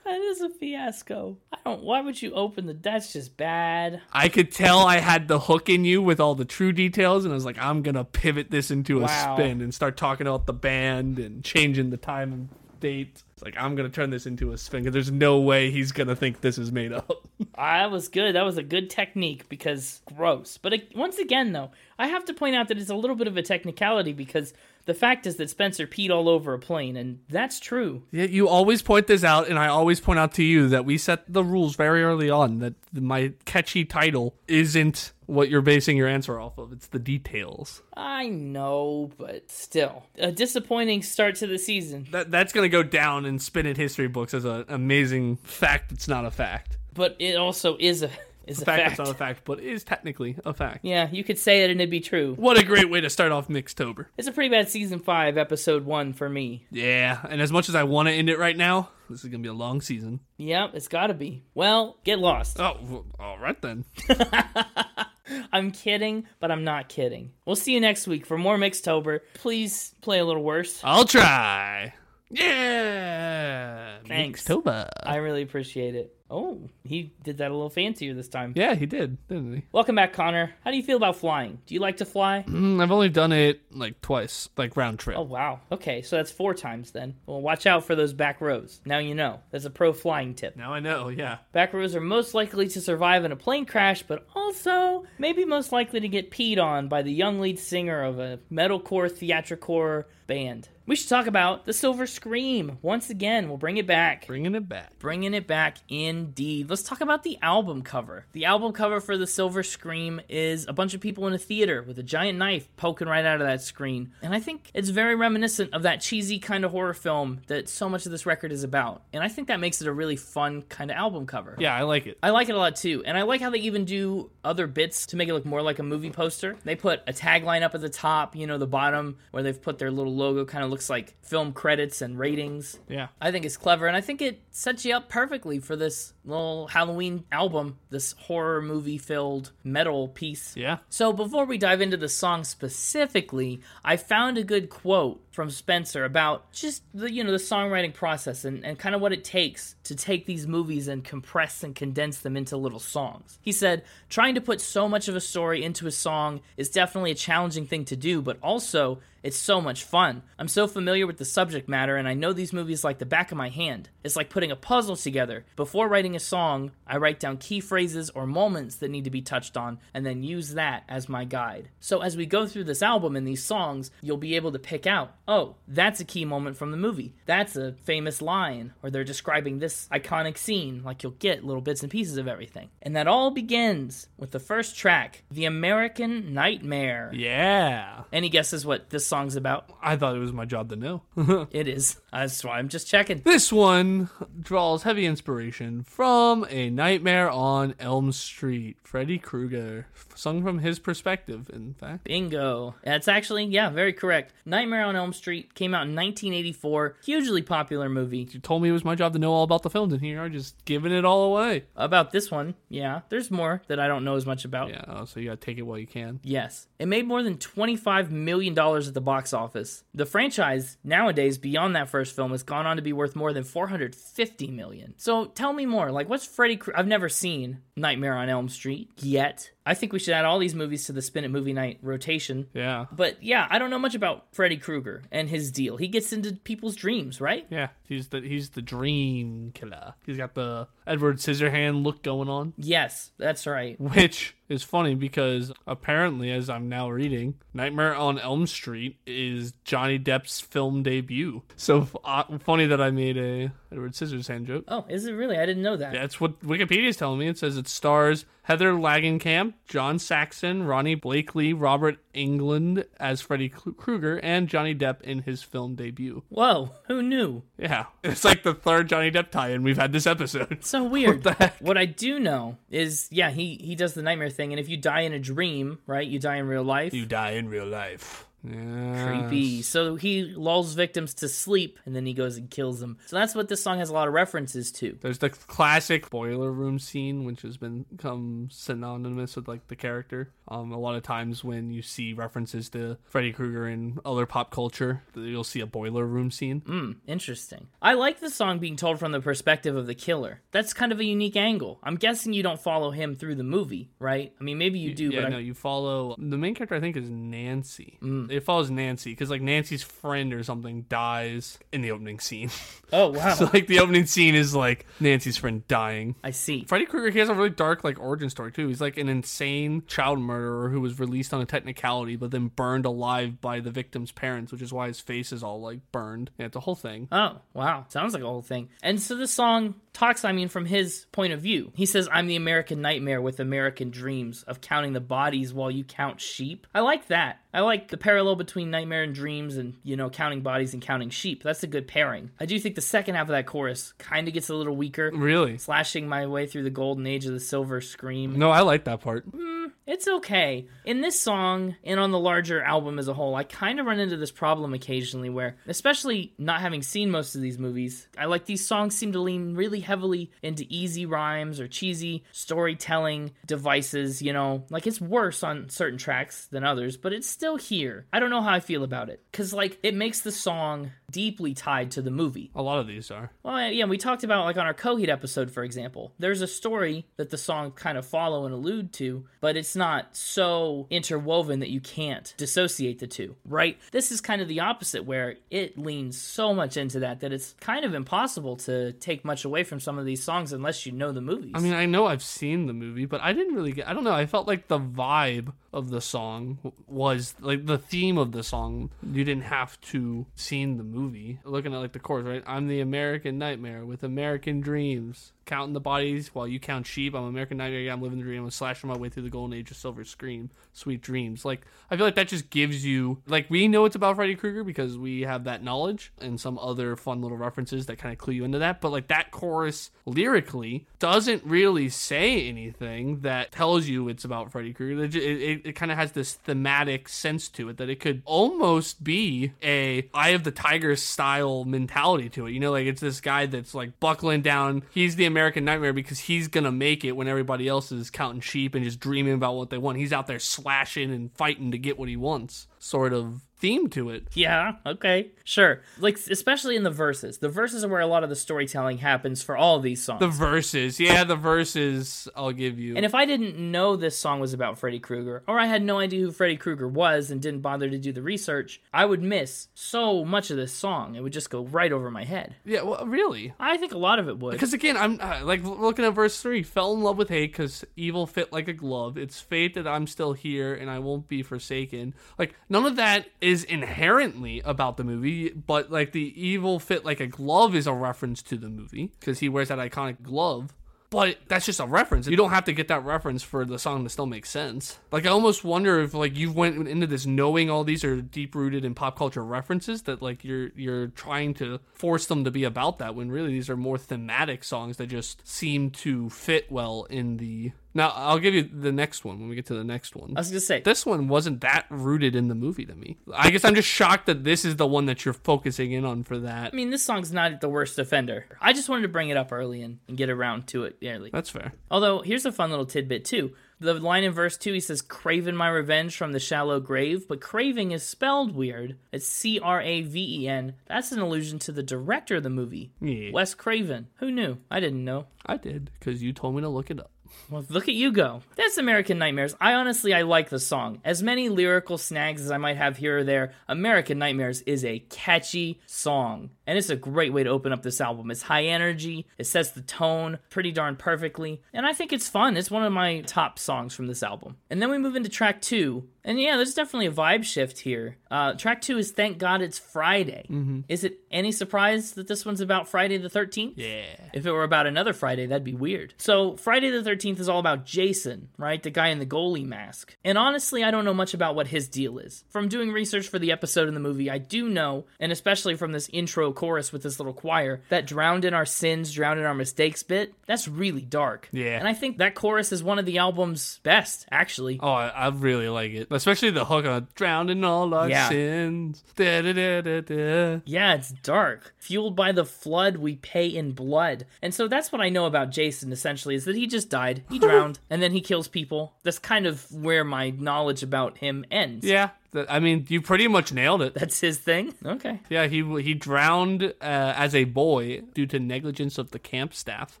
[0.04, 1.36] that is a fiasco.
[1.52, 1.82] I don't.
[1.82, 2.74] Why would you open the?
[2.74, 4.00] That's just bad.
[4.12, 7.32] I could tell I had the hook in you with all the true details, and
[7.32, 9.34] I was like, I'm gonna pivot this into a Wow.
[9.36, 12.48] spin and start talking about the band and changing the time and
[12.80, 13.22] date.
[13.34, 16.14] It's like I'm gonna turn this into a spin because there's no way he's gonna
[16.16, 17.10] think this is made up.
[17.54, 18.34] I was good.
[18.34, 20.58] That was a good technique because gross.
[20.58, 23.26] But it, once again, though, I have to point out that it's a little bit
[23.26, 24.52] of a technicality because
[24.88, 28.04] the fact is that Spencer peed all over a plane, and that's true.
[28.10, 30.96] Yeah, you always point this out, and I always point out to you that we
[30.96, 36.08] set the rules very early on that my catchy title isn't what you're basing your
[36.08, 36.72] answer off of.
[36.72, 37.82] It's the details.
[37.98, 42.06] I know, but still, a disappointing start to the season.
[42.10, 45.90] That that's gonna go down in spin it history books as an amazing fact.
[45.90, 46.78] That's not a fact.
[46.94, 48.10] But it also is a
[48.48, 48.96] is a Fact, fact.
[48.96, 50.80] that's not a fact, but it is technically a fact.
[50.84, 52.34] Yeah, you could say it and it'd be true.
[52.36, 54.06] What a great way to start off Mixtober.
[54.16, 56.66] It's a pretty bad season five, episode one for me.
[56.70, 59.42] Yeah, and as much as I want to end it right now, this is gonna
[59.42, 60.20] be a long season.
[60.38, 61.42] Yep, it's gotta be.
[61.54, 62.60] Well, get lost.
[62.60, 63.84] Oh, well, all right then.
[65.52, 67.32] I'm kidding, but I'm not kidding.
[67.44, 69.20] We'll see you next week for more Mixtober.
[69.34, 70.80] Please play a little worse.
[70.82, 71.92] I'll try.
[72.30, 73.98] Yeah.
[74.06, 74.44] Thanks.
[74.44, 74.88] Mixtober.
[75.02, 76.14] I really appreciate it.
[76.30, 78.52] Oh, he did that a little fancier this time.
[78.54, 79.62] Yeah, he did, didn't he?
[79.72, 80.52] Welcome back, Connor.
[80.62, 81.58] How do you feel about flying?
[81.66, 82.44] Do you like to fly?
[82.58, 85.16] Mm, I've only done it like twice, like round trip.
[85.16, 85.60] Oh, wow.
[85.70, 87.14] Okay, so that's four times then.
[87.24, 88.80] Well, watch out for those back rows.
[88.84, 89.40] Now you know.
[89.52, 90.56] That's a pro flying tip.
[90.56, 91.38] Now I know, yeah.
[91.52, 95.70] Back rows are most likely to survive in a plane crash, but also maybe most
[95.70, 100.68] likely to get peed on by the young lead singer of a metalcore theatricore band.
[100.86, 102.78] We should talk about the Silver Scream.
[102.82, 104.26] Once again, we'll bring it back.
[104.26, 104.98] Bringing it back.
[104.98, 105.78] Bringing it back
[106.18, 106.68] indeed.
[106.68, 108.26] Let's talk about the album cover.
[108.32, 111.82] The album cover for The Silver Scream is a bunch of people in a theater
[111.82, 114.12] with a giant knife poking right out of that screen.
[114.22, 117.88] And I think it's very reminiscent of that cheesy kind of horror film that so
[117.88, 119.02] much of this record is about.
[119.12, 121.56] And I think that makes it a really fun kind of album cover.
[121.58, 122.18] Yeah, I like it.
[122.22, 123.02] I like it a lot too.
[123.06, 125.78] And I like how they even do other bits to make it look more like
[125.78, 126.56] a movie poster.
[126.64, 129.78] They put a tagline up at the top, you know, the bottom where they've put
[129.78, 132.78] their little logo kind of looks like film credits and ratings.
[132.88, 133.08] Yeah.
[133.20, 136.14] I think it's clever, and I think it sets you up perfectly for this this
[136.24, 140.56] little Halloween album, this horror movie filled metal piece.
[140.56, 140.78] Yeah.
[140.88, 146.04] So before we dive into the song specifically, I found a good quote from Spencer
[146.04, 149.76] about just the you know the songwriting process and, and kind of what it takes
[149.84, 153.38] to take these movies and compress and condense them into little songs.
[153.40, 157.12] He said, trying to put so much of a story into a song is definitely
[157.12, 160.22] a challenging thing to do, but also it's so much fun.
[160.38, 163.32] I'm so familiar with the subject matter and I know these movies like the back
[163.32, 163.90] of my hand.
[164.04, 165.44] It's like putting a puzzle together.
[165.56, 169.22] Before writing a song, I write down key phrases or moments that need to be
[169.22, 171.68] touched on and then use that as my guide.
[171.80, 174.86] So as we go through this album and these songs, you'll be able to pick
[174.86, 177.14] out, oh, that's a key moment from the movie.
[177.26, 180.82] That's a famous line or they're describing this iconic scene.
[180.82, 182.70] Like you'll get little bits and pieces of everything.
[182.82, 187.10] And that all begins with the first track, The American Nightmare.
[187.14, 188.02] Yeah.
[188.12, 189.68] Any guesses what this song's about?
[189.82, 191.02] I thought it was my job to know.
[191.50, 191.96] It is.
[192.12, 193.20] That's why I'm just checking.
[193.20, 194.08] this one
[194.40, 198.76] draws heavy inspiration from A Nightmare on Elm Street.
[198.82, 202.04] Freddy Krueger, sung from his perspective, in fact.
[202.04, 202.74] Bingo.
[202.82, 204.32] That's actually, yeah, very correct.
[204.46, 206.96] Nightmare on Elm Street came out in 1984.
[207.04, 208.28] Hugely popular movie.
[208.30, 210.14] You told me it was my job to know all about the films, and here
[210.14, 211.64] you are just giving it all away.
[211.76, 214.70] About this one, yeah, there's more that I don't know as much about.
[214.70, 216.20] Yeah, oh, so you gotta take it while you can.
[216.22, 216.66] Yes.
[216.78, 219.84] It made more than $25 million at the box office.
[219.94, 223.44] The franchise, nowadays, beyond that first film, has gone on to be worth more than
[223.44, 224.94] 450 million.
[224.96, 225.90] So tell me more.
[225.90, 229.50] Like, what's Freddy Kr- I've never seen Nightmare on Elm Street yet.
[229.68, 232.46] I think we should add all these movies to the Spin It Movie Night rotation.
[232.54, 232.86] Yeah.
[232.90, 235.76] But yeah, I don't know much about Freddy Krueger and his deal.
[235.76, 237.46] He gets into people's dreams, right?
[237.50, 239.94] Yeah, he's the he's the dream killer.
[240.06, 243.78] He's got the Edward Scissorhand look going on, Yes, that's right.
[243.80, 249.98] which is funny because apparently, as I'm now reading, Nightmare on Elm Street is Johnny
[249.98, 251.42] Depp's film debut.
[251.56, 254.64] So uh, funny that I made a Edward Scissorhand joke.
[254.68, 255.38] Oh, is it really?
[255.38, 255.92] I didn't know that.
[255.92, 257.28] That's what Wikipedia's telling me.
[257.28, 264.16] It says it stars Heather Langenkamp, John Saxon, Ronee Blakley, Robert Englund as Freddy Krueger,
[264.22, 266.22] and Johnny Depp in his film debut.
[266.30, 267.42] Whoa, who knew?
[267.58, 270.58] Yeah, it's like the third Johnny Depp tie-in we've had this episode.
[270.68, 271.24] So weird.
[271.24, 271.58] heck?
[271.60, 274.76] What I do know is, yeah, he he does the nightmare thing, and if you
[274.76, 276.92] die in a dream, right, you die in real life.
[276.94, 278.27] You die in real life.
[278.44, 279.06] Yeah.
[279.06, 279.62] Creepy.
[279.62, 282.98] So he lulls victims to sleep, and then he goes and kills them.
[283.06, 284.96] So that's what this song has a lot of references to.
[285.00, 290.30] There's the classic boiler room scene, which has been become synonymous with like the character.
[290.48, 294.50] Um, a lot of times when you see references to Freddy Krueger in other pop
[294.50, 296.60] culture, you'll see a boiler room scene.
[296.60, 297.68] Hmm, interesting.
[297.82, 300.40] I like the song being told from the perspective of the killer.
[300.52, 301.78] That's kind of a unique angle.
[301.82, 304.32] I'm guessing you don't follow him through the movie, right?
[304.40, 306.74] I mean, maybe you do, yeah, but no, I, you follow the main character.
[306.74, 307.98] I think is Nancy.
[308.02, 308.27] Mm.
[308.30, 312.50] It follows Nancy because like Nancy's friend or something dies in the opening scene.
[312.92, 316.16] oh wow, so like the opening scene is like Nancy's friend dying.
[316.22, 316.64] I see.
[316.64, 318.68] Freddy Krueger, he has a really dark like origin story too.
[318.68, 322.86] He's like an insane child murderer who was released on a technicality, but then burned
[322.86, 326.30] alive by the victim's parents, which is why his face is all like burned.
[326.38, 327.08] Yeah, it's a whole thing.
[327.12, 327.86] Oh, wow.
[327.88, 328.68] Sounds like a whole thing.
[328.82, 331.72] And so the song talks, I mean, from his point of view.
[331.74, 335.84] He says, I'm the American nightmare with American dreams of counting the bodies while you
[335.84, 336.66] count sheep.
[336.74, 337.40] I like that.
[337.52, 341.10] I like the parallel between nightmare and dreams and, you know, counting bodies and counting
[341.10, 341.42] sheep.
[341.42, 342.30] That's a good pairing.
[342.38, 345.10] I do think the second half of that chorus kind of gets a little weaker,
[345.12, 345.58] Really?
[345.58, 348.38] slashing my way through the golden age of the silver scream.
[348.38, 349.28] No, I like that part.
[349.30, 350.66] Mm, It's okay.
[350.84, 353.98] In this song and on the larger album as a whole, I kind of run
[353.98, 358.44] into this problem occasionally where, especially not having seen most of these movies, I like
[358.44, 364.34] these songs seem to lean really heavily into easy rhymes or cheesy storytelling devices, you
[364.34, 364.62] know.
[364.68, 368.04] Like it's worse on certain tracks than others, but it's still here.
[368.12, 371.54] I don't know how I feel about it cuz like it makes the song deeply
[371.54, 372.50] tied to the movie.
[372.54, 373.30] A lot of these are.
[373.42, 376.12] Well, yeah, we talked about like on our Coheed episode, for example.
[376.18, 380.16] There's a story that the song kind of follow and allude to, but it's not
[380.16, 383.78] so interwoven that you can't dissociate the two, right?
[383.92, 387.54] This is kind of the opposite, where it leans so much into that that it's
[387.60, 391.12] kind of impossible to take much away from some of these songs unless you know
[391.12, 391.52] the movies.
[391.54, 393.88] I mean, I know I've seen the movie, but I didn't really get.
[393.88, 394.12] I don't know.
[394.12, 398.90] I felt like the vibe of the song was like the theme of the song.
[399.02, 401.40] You didn't have to seen the movie.
[401.44, 402.42] Looking at like the chorus, right?
[402.46, 405.32] I'm the American nightmare with American dreams.
[405.48, 407.14] Counting the bodies while you count sheep.
[407.14, 407.90] I'm American nightmare.
[407.90, 408.44] I'm living the dream.
[408.44, 410.50] I'm slashing my way through the golden age of silver scream.
[410.74, 411.42] Sweet dreams.
[411.42, 414.62] Like I feel like that just gives you like we know it's about Freddy Krueger
[414.62, 418.34] because we have that knowledge and some other fun little references that kind of clue
[418.34, 418.82] you into that.
[418.82, 424.74] But like that chorus lyrically doesn't really say anything that tells you it's about Freddy
[424.74, 425.02] Krueger.
[425.04, 428.20] It, it, it, it kind of has this thematic sense to it that it could
[428.26, 432.52] almost be a Eye of the Tiger style mentality to it.
[432.52, 434.82] You know, like it's this guy that's like buckling down.
[434.90, 438.74] He's the American nightmare because he's gonna make it when everybody else is counting sheep
[438.74, 439.98] and just dreaming about what they want.
[439.98, 442.66] He's out there slashing and fighting to get what he wants.
[442.78, 444.28] Sort of theme to it.
[444.34, 445.30] Yeah, okay.
[445.44, 445.80] Sure.
[445.98, 447.38] Like especially in the verses.
[447.38, 450.20] The verses are where a lot of the storytelling happens for all these songs.
[450.20, 452.28] The verses, yeah, the verses.
[452.36, 452.96] I'll give you.
[452.96, 455.98] and if I didn't know this song was about Freddy Krueger, or I had no
[455.98, 459.68] idea who Freddy Krueger was and didn't bother to do the research, I would miss
[459.74, 461.14] so much of this song.
[461.14, 462.54] It would just go right over my head.
[462.64, 463.54] yeah, well, really.
[463.58, 464.52] I think a lot of it would.
[464.52, 466.62] Because again, I'm uh, like looking at verse three.
[466.62, 469.16] Fell in love with hate because evil fit like a glove.
[469.16, 472.14] It's fate that I'm still here and I won't be forsaken.
[472.38, 477.20] Like none of that is inherently about the movie, but like the evil fit like
[477.20, 480.72] a glove is a reference to the movie because he wears that iconic glove.
[481.10, 482.26] But that's just a reference.
[482.26, 484.98] You don't have to get that reference for the song to still make sense.
[485.10, 488.54] Like I almost wonder if like you went into this knowing all these are deep
[488.54, 492.64] rooted in pop culture references that like you're you're trying to force them to be
[492.64, 497.06] about that when really these are more thematic songs that just seem to fit well
[497.08, 500.16] in the now I'll give you the next one when we get to the next
[500.16, 500.32] one.
[500.36, 503.18] I was gonna say This one wasn't that rooted in the movie to me.
[503.34, 506.24] I guess I'm just shocked that this is the one that you're focusing in on
[506.24, 506.72] for that.
[506.72, 508.46] I mean, this song's not the worst offender.
[508.60, 511.30] I just wanted to bring it up early and, and get around to it early.
[511.32, 511.72] That's fair.
[511.90, 513.52] Although, here's a fun little tidbit, too.
[513.80, 517.40] The line in verse 2, he says, Craven my revenge from the shallow grave, but
[517.40, 518.96] craving is spelled weird.
[519.12, 520.74] It's C R A V E N.
[520.88, 523.30] That's an allusion to the director of the movie, Yeah.
[523.32, 524.08] Wes Craven.
[524.16, 524.58] Who knew?
[524.68, 525.26] I didn't know.
[525.46, 527.12] I did because you told me to look it up.
[527.50, 528.42] Well, look at you go.
[528.56, 529.54] That's American Nightmares.
[529.60, 531.00] I honestly, I like the song.
[531.04, 534.98] As many lyrical snags as I might have here or there, American Nightmares is a
[535.10, 536.50] catchy song.
[536.66, 538.30] And it's a great way to open up this album.
[538.30, 542.58] It's high energy, it sets the tone pretty darn perfectly, and I think it's fun.
[542.58, 544.56] It's one of my top songs from this album.
[544.68, 546.08] And then we move into track two.
[546.24, 548.18] And yeah, there's definitely a vibe shift here.
[548.30, 550.44] Uh, track two is Thank God It's Friday.
[550.88, 553.74] Is it any surprise that this one's about Friday the 13th?
[553.76, 554.04] Yeah.
[554.34, 556.12] If it were about another Friday, that'd be weird.
[556.18, 558.82] So, Friday the 13th is all about Jason, right?
[558.82, 560.16] The guy in the goalie mask.
[560.24, 562.44] And honestly, I don't know much about what his deal is.
[562.50, 565.92] From doing research for the episode in the movie, I do know, and especially from
[565.92, 569.54] this intro chorus with this little choir, that drowned in our sins, drowned in our
[569.54, 571.48] mistakes bit, that's really dark.
[571.52, 571.78] Yeah.
[571.78, 574.78] And I think that chorus is one of the album's best, actually.
[574.82, 578.28] Oh, I, I really like it, especially the hook on "Drowned in all our Yeah.
[578.28, 580.60] sins." Da, da, da.
[580.64, 581.74] Yeah, it's dark.
[581.78, 584.26] Fueled by the flood we pay in blood.
[584.42, 587.07] And so that's what I know about Jason essentially is that he just died.
[587.30, 588.94] He drowned and then he kills people.
[589.02, 591.84] That's kind of where my knowledge about him ends.
[591.84, 592.10] Yeah,
[592.48, 593.94] I mean, you pretty much nailed it.
[593.94, 594.74] That's his thing.
[594.84, 595.20] Okay.
[595.28, 600.00] Yeah, he he drowned uh, as a boy due to negligence of the camp staff.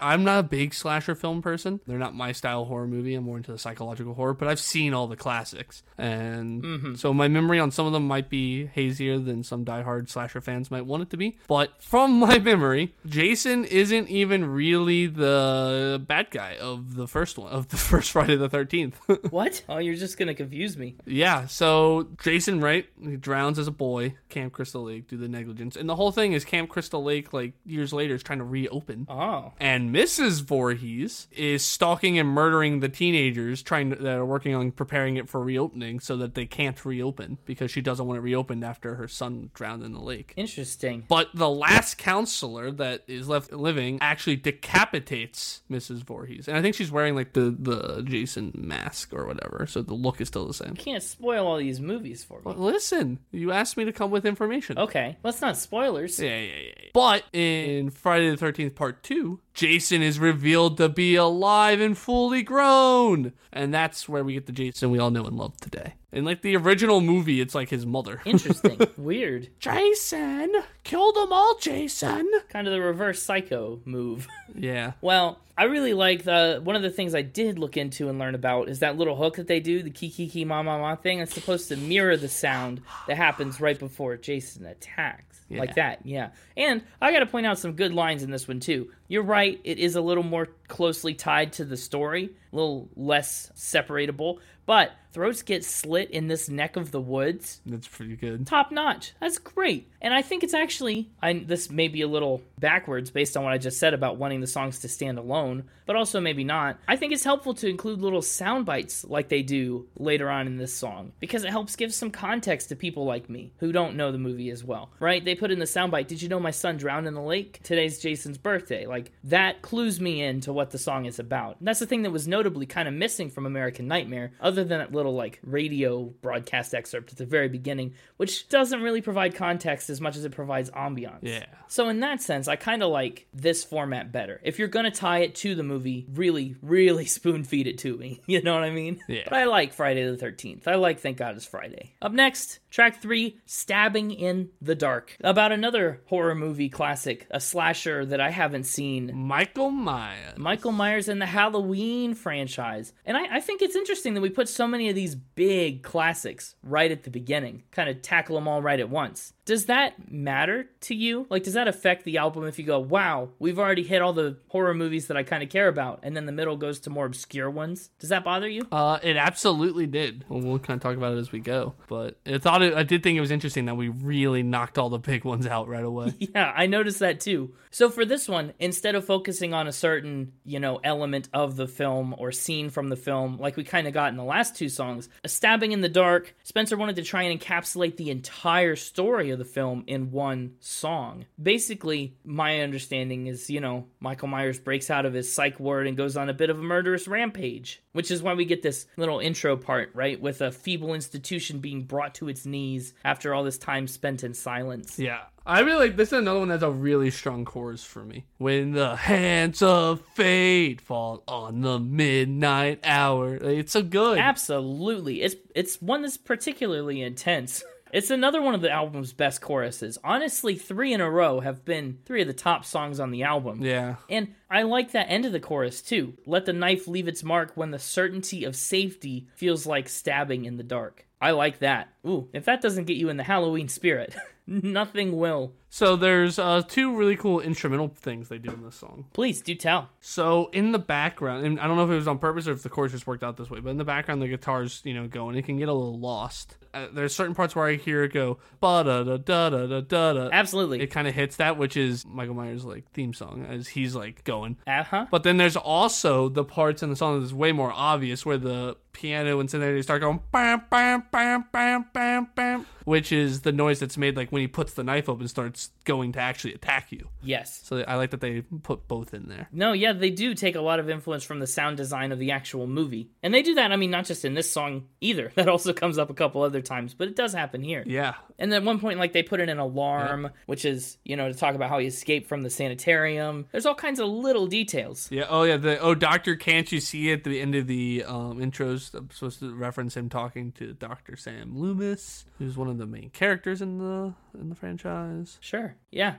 [0.00, 1.80] I'm not a big slasher film person.
[1.86, 3.14] They're not my style horror movie.
[3.14, 7.28] I'm more into the psychological horror, but I've seen all the classics, and so my
[7.28, 11.02] memory on some of them might be hazier than some diehard slasher fans might want
[11.02, 11.38] it to be.
[11.46, 17.50] But from my memory, Jason isn't even really the bad guy of the first one
[17.52, 18.98] of the first Friday the Thirteenth.
[19.30, 19.62] What?
[19.68, 20.96] Oh, you're just going to confuse me.
[21.04, 22.86] Yeah, so Jason, right?
[23.02, 25.76] He drowns as a boy, Camp Crystal Lake, due to negligence.
[25.76, 29.06] And the whole thing is Camp Crystal Lake, like years later, is trying to reopen.
[29.08, 29.52] Oh.
[29.60, 30.42] And Mrs.
[30.42, 35.28] Voorhees is stalking and murdering the teenagers trying to, that are working on preparing it
[35.28, 39.08] for reopening so that they can't reopen because she doesn't want it reopened after her
[39.08, 40.34] son drowned in the lake.
[40.36, 41.04] Interesting.
[41.08, 46.04] But the last counselor that is left living actually decapitates Mrs.
[46.04, 46.48] Voorhees.
[46.48, 50.20] And I think she's wearing like the, the Jason mask or whatever, so the look
[50.20, 50.70] is still the same.
[50.70, 52.42] You can't spoil all these movies for me.
[52.44, 54.78] Well, listen, you asked me to come with information.
[54.78, 55.16] Okay.
[55.22, 56.18] Well, it's not spoilers.
[56.18, 56.72] Yeah, yeah, yeah.
[56.82, 56.90] yeah.
[56.94, 62.42] But in Friday the 13th Part 2, Jason is revealed to be alive and fully
[62.42, 63.32] grown.
[63.52, 65.94] And that's where we get the Jason we all know and love today.
[66.10, 68.22] In like the original movie, it's like his mother.
[68.24, 68.80] Interesting.
[68.96, 69.50] Weird.
[69.58, 70.54] Jason!
[70.82, 72.30] Kill them all, Jason!
[72.48, 74.26] Kind of the reverse psycho move.
[74.54, 74.92] Yeah.
[75.02, 78.34] Well, I really like the one of the things I did look into and learn
[78.34, 81.20] about is that little hook that they do, the kiki ki ma ma ma thing.
[81.20, 85.38] It's supposed to mirror the sound that happens right before Jason attacks.
[85.50, 86.30] Like that, yeah.
[86.56, 88.90] And I got to point out some good lines in this one too.
[89.06, 93.52] You're right; it is a little more closely tied to the story, a little less
[93.54, 94.38] separatable.
[94.66, 98.46] But throats get slit in this neck of the woods That's pretty good.
[98.46, 99.12] top notch.
[99.20, 99.90] That's great.
[100.00, 103.52] And I think it's actually I this may be a little backwards based on what
[103.52, 106.78] I just said about wanting the songs to stand alone, but also maybe not.
[106.86, 110.56] I think it's helpful to include little sound bites like they do later on in
[110.56, 114.12] this song because it helps give some context to people like me who don't know
[114.12, 114.90] the movie as well.
[115.00, 115.24] Right?
[115.24, 117.60] They put in the soundbite, "Did you know my son drowned in the lake?
[117.62, 121.58] Today's Jason's birthday." Like that clues me into what the song is about.
[121.58, 124.80] And that's the thing that was notably kind of missing from American Nightmare, other than
[124.98, 130.00] little like radio broadcast excerpt at the very beginning, which doesn't really provide context as
[130.00, 131.20] much as it provides ambiance.
[131.22, 131.46] Yeah.
[131.68, 134.40] So in that sense, I kind of like this format better.
[134.42, 138.20] If you're gonna tie it to the movie, really, really spoon feed it to me.
[138.38, 139.00] You know what I mean?
[139.08, 139.22] Yeah.
[139.24, 140.68] But I like Friday the 13th.
[140.68, 141.94] I like Thank God It's Friday.
[142.02, 145.16] Up next, track three, Stabbing in the Dark.
[145.22, 149.10] About another horror movie classic, a slasher that I haven't seen.
[149.14, 150.36] Michael Myers.
[150.36, 152.92] Michael Myers in the Halloween franchise.
[153.04, 156.54] And I, I think it's interesting that we put so many of these big classics
[156.62, 159.32] right at the beginning, kind of tackle them all right at once.
[159.48, 161.26] Does that matter to you?
[161.30, 164.36] Like, does that affect the album if you go, wow, we've already hit all the
[164.48, 167.06] horror movies that I kind of care about, and then the middle goes to more
[167.06, 167.88] obscure ones?
[167.98, 168.68] Does that bother you?
[168.70, 170.26] Uh, it absolutely did.
[170.28, 171.72] Well, we'll kind of talk about it as we go.
[171.88, 174.90] But I thought it, I did think it was interesting that we really knocked all
[174.90, 176.12] the big ones out right away.
[176.34, 177.54] Yeah, I noticed that too.
[177.70, 181.66] So for this one, instead of focusing on a certain, you know, element of the
[181.66, 184.68] film or scene from the film, like we kind of got in the last two
[184.68, 189.30] songs, a stabbing in the dark, Spencer wanted to try and encapsulate the entire story
[189.30, 191.26] of the film in one song.
[191.40, 195.96] Basically, my understanding is, you know, Michael Myers breaks out of his psych ward and
[195.96, 199.20] goes on a bit of a murderous rampage, which is why we get this little
[199.20, 203.58] intro part, right, with a feeble institution being brought to its knees after all this
[203.58, 204.98] time spent in silence.
[204.98, 205.22] Yeah.
[205.48, 208.26] I really like this is another one that's a really strong chorus for me.
[208.36, 213.34] When the hands of fate fall on the midnight hour.
[213.36, 214.18] It's so good.
[214.18, 215.22] Absolutely.
[215.22, 217.64] It's it's one that's particularly intense.
[217.92, 219.98] It's another one of the album's best choruses.
[220.04, 223.62] Honestly, 3 in a row have been 3 of the top songs on the album.
[223.62, 223.96] yeah.
[224.08, 226.14] And I like that end of the chorus too.
[226.26, 230.56] Let the knife leave its mark when the certainty of safety feels like stabbing in
[230.56, 231.06] the dark.
[231.20, 231.88] I like that.
[232.06, 234.14] Ooh, if that doesn't get you in the Halloween spirit,
[234.48, 235.52] nothing will.
[235.70, 239.04] So there's uh, two really cool instrumental things they do in this song.
[239.12, 239.90] Please do tell.
[240.00, 242.62] So in the background, and I don't know if it was on purpose or if
[242.62, 245.06] the chords just worked out this way, but in the background the guitars, you know,
[245.06, 246.56] go and it can get a little lost.
[246.72, 250.12] Uh, there's certain parts where I hear it go ba da da da da da
[250.12, 250.28] da.
[250.32, 250.80] Absolutely.
[250.80, 254.24] It kind of hits that, which is Michael Myers' like theme song as he's like
[254.24, 254.56] going.
[254.66, 255.06] Uh huh.
[255.10, 258.76] But then there's also the parts in the song that's way more obvious where the
[258.92, 263.52] piano and synth they start going bam bam bam bam bam bam, which is the
[263.52, 266.54] noise that's made like when he puts the knife up and starts going to actually
[266.54, 267.06] attack you.
[267.22, 267.60] Yes.
[267.62, 269.46] So I like that they put both in there.
[269.52, 272.30] No, yeah, they do take a lot of influence from the sound design of the
[272.30, 273.10] actual movie.
[273.22, 275.32] And they do that, I mean, not just in this song either.
[275.38, 277.84] That also comes up a couple other times, but it does happen here.
[277.86, 278.14] Yeah.
[278.40, 281.28] And then at one point, like, they put in an alarm, which is, you know,
[281.28, 283.46] to talk about how he escaped from the sanitarium.
[283.52, 285.08] There's all kinds of little details.
[285.12, 285.26] Yeah.
[285.28, 285.56] Oh, yeah.
[285.56, 288.92] The oh, Doctor, can't you see at the end of the um, intros?
[288.94, 293.10] I'm supposed to reference him talking to Doctor Sam Loomis, who's one of the main
[293.10, 295.38] characters in the in the franchise.
[295.40, 295.76] Sure.
[295.90, 296.16] Yeah.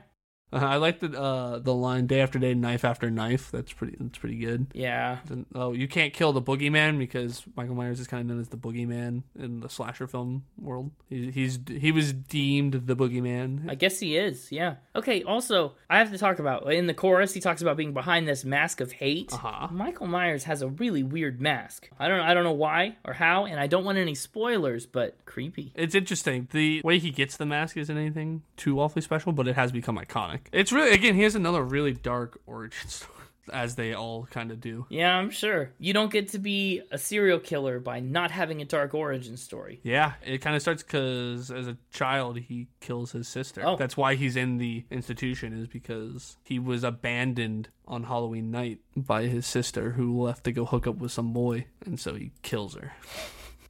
[0.52, 3.96] Uh, I like the uh, the line "day after day, knife after knife." That's pretty.
[4.00, 4.66] That's pretty good.
[4.74, 5.18] Yeah.
[5.54, 8.56] Oh, you can't kill the boogeyman because Michael Myers is kind of known as the
[8.56, 10.90] boogeyman in the slasher film world.
[11.08, 13.70] He, he's he was deemed the boogeyman.
[13.70, 14.76] I guess he is, yeah.
[14.96, 18.26] Okay, also, I have to talk about in the chorus, he talks about being behind
[18.26, 19.32] this mask of hate.
[19.32, 19.68] Uh-huh.
[19.70, 21.88] Michael Myers has a really weird mask.
[21.98, 25.24] I don't I don't know why or how, and I don't want any spoilers, but
[25.26, 25.72] creepy.
[25.76, 26.48] It's interesting.
[26.50, 29.96] The way he gets the mask isn't anything too awfully special, but it has become
[29.96, 30.39] iconic.
[30.52, 33.12] It's really again, he has another really dark origin story,
[33.52, 34.86] as they all kind of do.
[34.88, 35.72] Yeah, I'm sure.
[35.78, 39.80] You don't get to be a serial killer by not having a dark origin story.
[39.82, 43.62] Yeah, it kind of starts because as a child he kills his sister.
[43.64, 43.76] Oh.
[43.76, 49.24] That's why he's in the institution is because he was abandoned on Halloween night by
[49.24, 52.74] his sister who left to go hook up with some boy, and so he kills
[52.74, 52.92] her.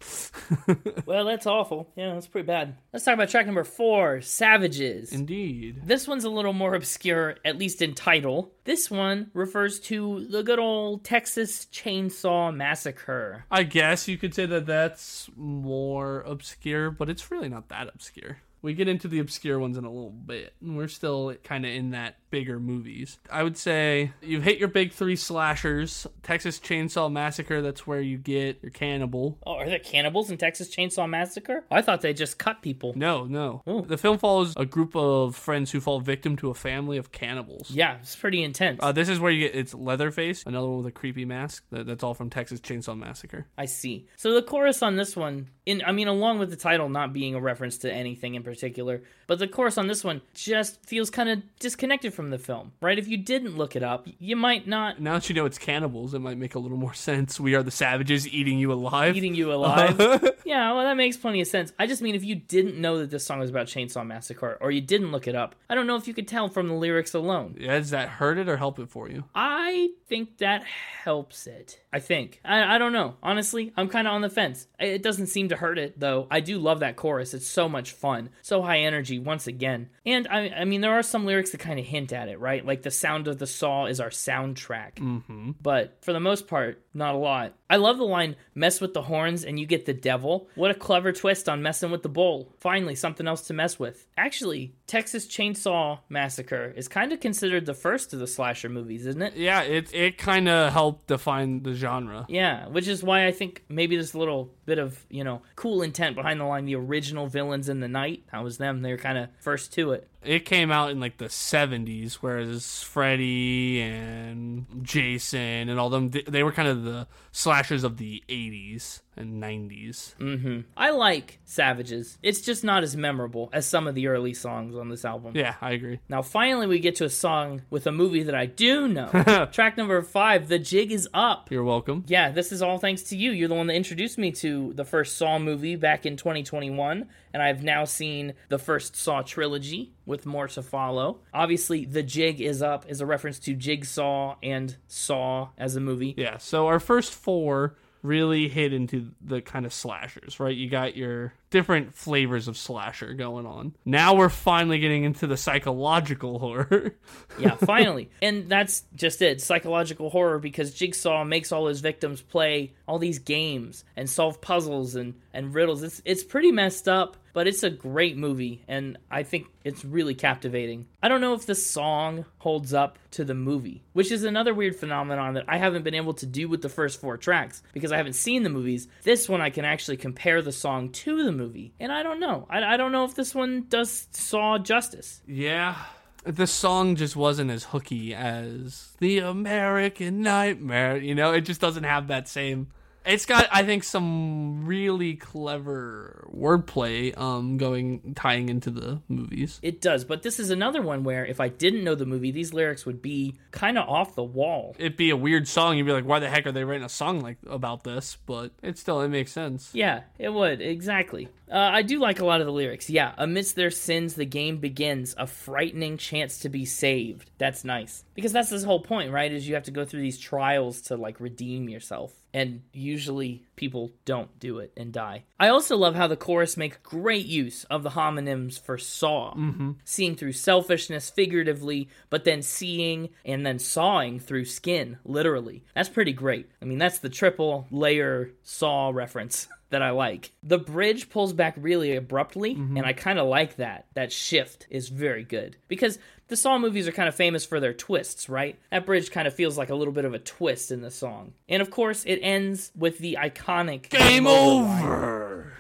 [1.07, 1.93] well, that's awful.
[1.97, 2.77] Yeah, that's pretty bad.
[2.93, 5.13] Let's talk about track number four Savages.
[5.13, 5.83] Indeed.
[5.85, 8.53] This one's a little more obscure, at least in title.
[8.65, 13.45] This one refers to the good old Texas Chainsaw Massacre.
[13.51, 18.39] I guess you could say that that's more obscure, but it's really not that obscure.
[18.63, 21.73] We get into the obscure ones in a little bit, and we're still kind of
[21.73, 23.19] in that bigger movies.
[23.31, 28.17] I would say you've hit your big three slashers Texas Chainsaw Massacre, that's where you
[28.19, 29.39] get your cannibal.
[29.47, 31.65] Oh, are there cannibals in Texas Chainsaw Massacre?
[31.71, 32.93] I thought they just cut people.
[32.97, 33.63] No, no.
[33.67, 33.83] Oh.
[33.83, 37.71] The film follows a group of friends who fall victim to a family of cannibals.
[37.71, 38.79] Yeah, it's pretty intense.
[38.83, 41.65] Uh, this is where you get it's Leatherface, another one with a creepy mask.
[41.71, 43.47] That, that's all from Texas Chainsaw Massacre.
[43.59, 44.07] I see.
[44.17, 47.35] So the chorus on this one, in I mean, along with the title not being
[47.35, 49.03] a reference to anything in particular.
[49.27, 52.99] But the chorus on this one just feels kind of disconnected from the film, right?
[52.99, 56.15] If you didn't look it up, you might not Now that you know it's cannibals,
[56.15, 57.39] it might make a little more sense.
[57.39, 59.17] We are the savages eating you alive.
[59.17, 59.97] eating you alive.
[60.45, 61.73] yeah, well, that makes plenty of sense.
[61.79, 64.71] I just mean if you didn't know that this song was about Chainsaw Massacre, or
[64.73, 67.15] you didn't look it up, I don't know if you could tell from the lyrics
[67.15, 67.57] alone.
[67.59, 69.25] yeah, does that hurt it or help it for you?
[69.35, 71.81] I think that helps it.
[71.93, 72.41] I think.
[72.45, 73.17] I, I don't know.
[73.23, 74.69] Honestly, I'm kind of on the fence.
[74.79, 76.29] It doesn't seem to hurt it, though.
[76.31, 77.35] I do love that chorus.
[77.35, 78.31] It's so much fun.
[78.43, 79.91] So high energy, once again.
[80.07, 82.65] And I, I mean, there are some lyrics that kind of hint at it, right?
[82.65, 84.95] Like the sound of the saw is our soundtrack.
[84.95, 85.53] Mm-hmm.
[85.61, 87.55] But for the most part, not a lot.
[87.69, 90.49] I love the line, mess with the horns and you get the devil.
[90.57, 92.53] What a clever twist on messing with the bull.
[92.59, 94.09] Finally, something else to mess with.
[94.17, 99.23] Actually, Texas Chainsaw Massacre is kind of considered the first of the slasher movies, isn't
[99.23, 99.37] it?
[99.37, 102.27] Yeah, it it kind of helped define the genre.
[102.29, 105.83] Yeah, which is why I think maybe there's a little bit of, you know, cool
[105.83, 106.65] intent behind the line.
[106.65, 108.83] The original villains in the night, that was them.
[108.83, 110.09] They were kind of first to it.
[110.23, 116.43] It came out in like the 70s, whereas Freddy and Jason and all them, they-
[116.43, 120.15] were kind of the slashers of the 80s and 90s.
[120.15, 122.19] hmm I like Savages.
[122.23, 125.33] It's just not as memorable as some of the early songs on this album.
[125.37, 126.01] Yeah, I agree.
[126.09, 129.09] Now, finally, we get to a song with a movie that I do know.
[129.53, 131.51] Track number five, The Jig is Up.
[131.51, 132.05] You're welcome.
[132.07, 133.31] Yeah, this is all thanks to you.
[133.33, 137.43] You're the one that introduced me to the first Saw movie back in 2021, and
[137.43, 141.21] I've now seen the first Saw trilogy with more to follow.
[141.35, 146.15] Obviously, The Jig is Up is a reference to Jigsaw and Saw as a movie.
[146.17, 150.57] Yeah, so our first four really hit into the kind of slashers, right?
[150.57, 153.75] You got your different flavors of slasher going on.
[153.85, 156.95] Now we're finally getting into the psychological horror.
[157.39, 158.11] yeah, finally.
[158.23, 163.19] And that's just it psychological horror because Jigsaw makes all his victims play all these
[163.19, 165.83] games and solve puzzles and, and riddles.
[165.83, 170.15] It's, it's pretty messed up, but it's a great movie, and I think it's really
[170.15, 170.87] captivating.
[171.03, 174.77] I don't know if the song holds up to the movie, which is another weird
[174.77, 177.97] phenomenon that I haven't been able to do with the first four tracks because I
[177.97, 178.89] haven't seen the movies.
[179.03, 182.47] This one I can actually compare the song to the movie, and I don't know.
[182.51, 185.23] I, I don't know if this one does Saw justice.
[185.27, 185.75] yeah.
[186.23, 190.99] The song just wasn't as hooky as The American Nightmare.
[190.99, 192.69] You know, it just doesn't have that same.
[193.05, 199.59] It's got, I think, some really clever wordplay um, going tying into the movies.
[199.63, 202.53] It does, but this is another one where if I didn't know the movie, these
[202.53, 204.77] lyrics would be kind of off the wall.
[204.79, 205.77] It'd be a weird song.
[205.77, 208.53] You'd be like, "Why the heck are they writing a song like about this?" But
[208.63, 209.71] it still it makes sense.
[209.73, 211.29] Yeah, it would, exactly.
[211.51, 212.89] Uh, I do like a lot of the lyrics.
[212.89, 217.31] Yeah, amidst their sins, the game begins, a frightening chance to be saved.
[217.39, 218.05] That's nice.
[218.21, 219.33] Because that's this whole point, right?
[219.33, 222.13] Is you have to go through these trials to, like, redeem yourself.
[222.33, 225.25] And usually people don't do it and die.
[225.39, 229.35] I also love how the chorus makes great use of the homonyms for saw.
[229.35, 229.73] Mm-hmm.
[229.85, 235.65] Seeing through selfishness figuratively, but then seeing and then sawing through skin, literally.
[235.75, 236.51] That's pretty great.
[236.61, 239.49] I mean, that's the triple layer saw reference.
[239.71, 240.33] that I like.
[240.43, 243.87] The bridge pulls back really abruptly, and I kind of like that.
[243.95, 245.99] That shift is very good because
[246.31, 248.59] the Saw movies are kind of famous for their twists, right?
[248.71, 251.35] That bridge kind of feels like a little bit of a twist in the song.
[251.49, 255.53] And of course, it ends with the iconic Game over.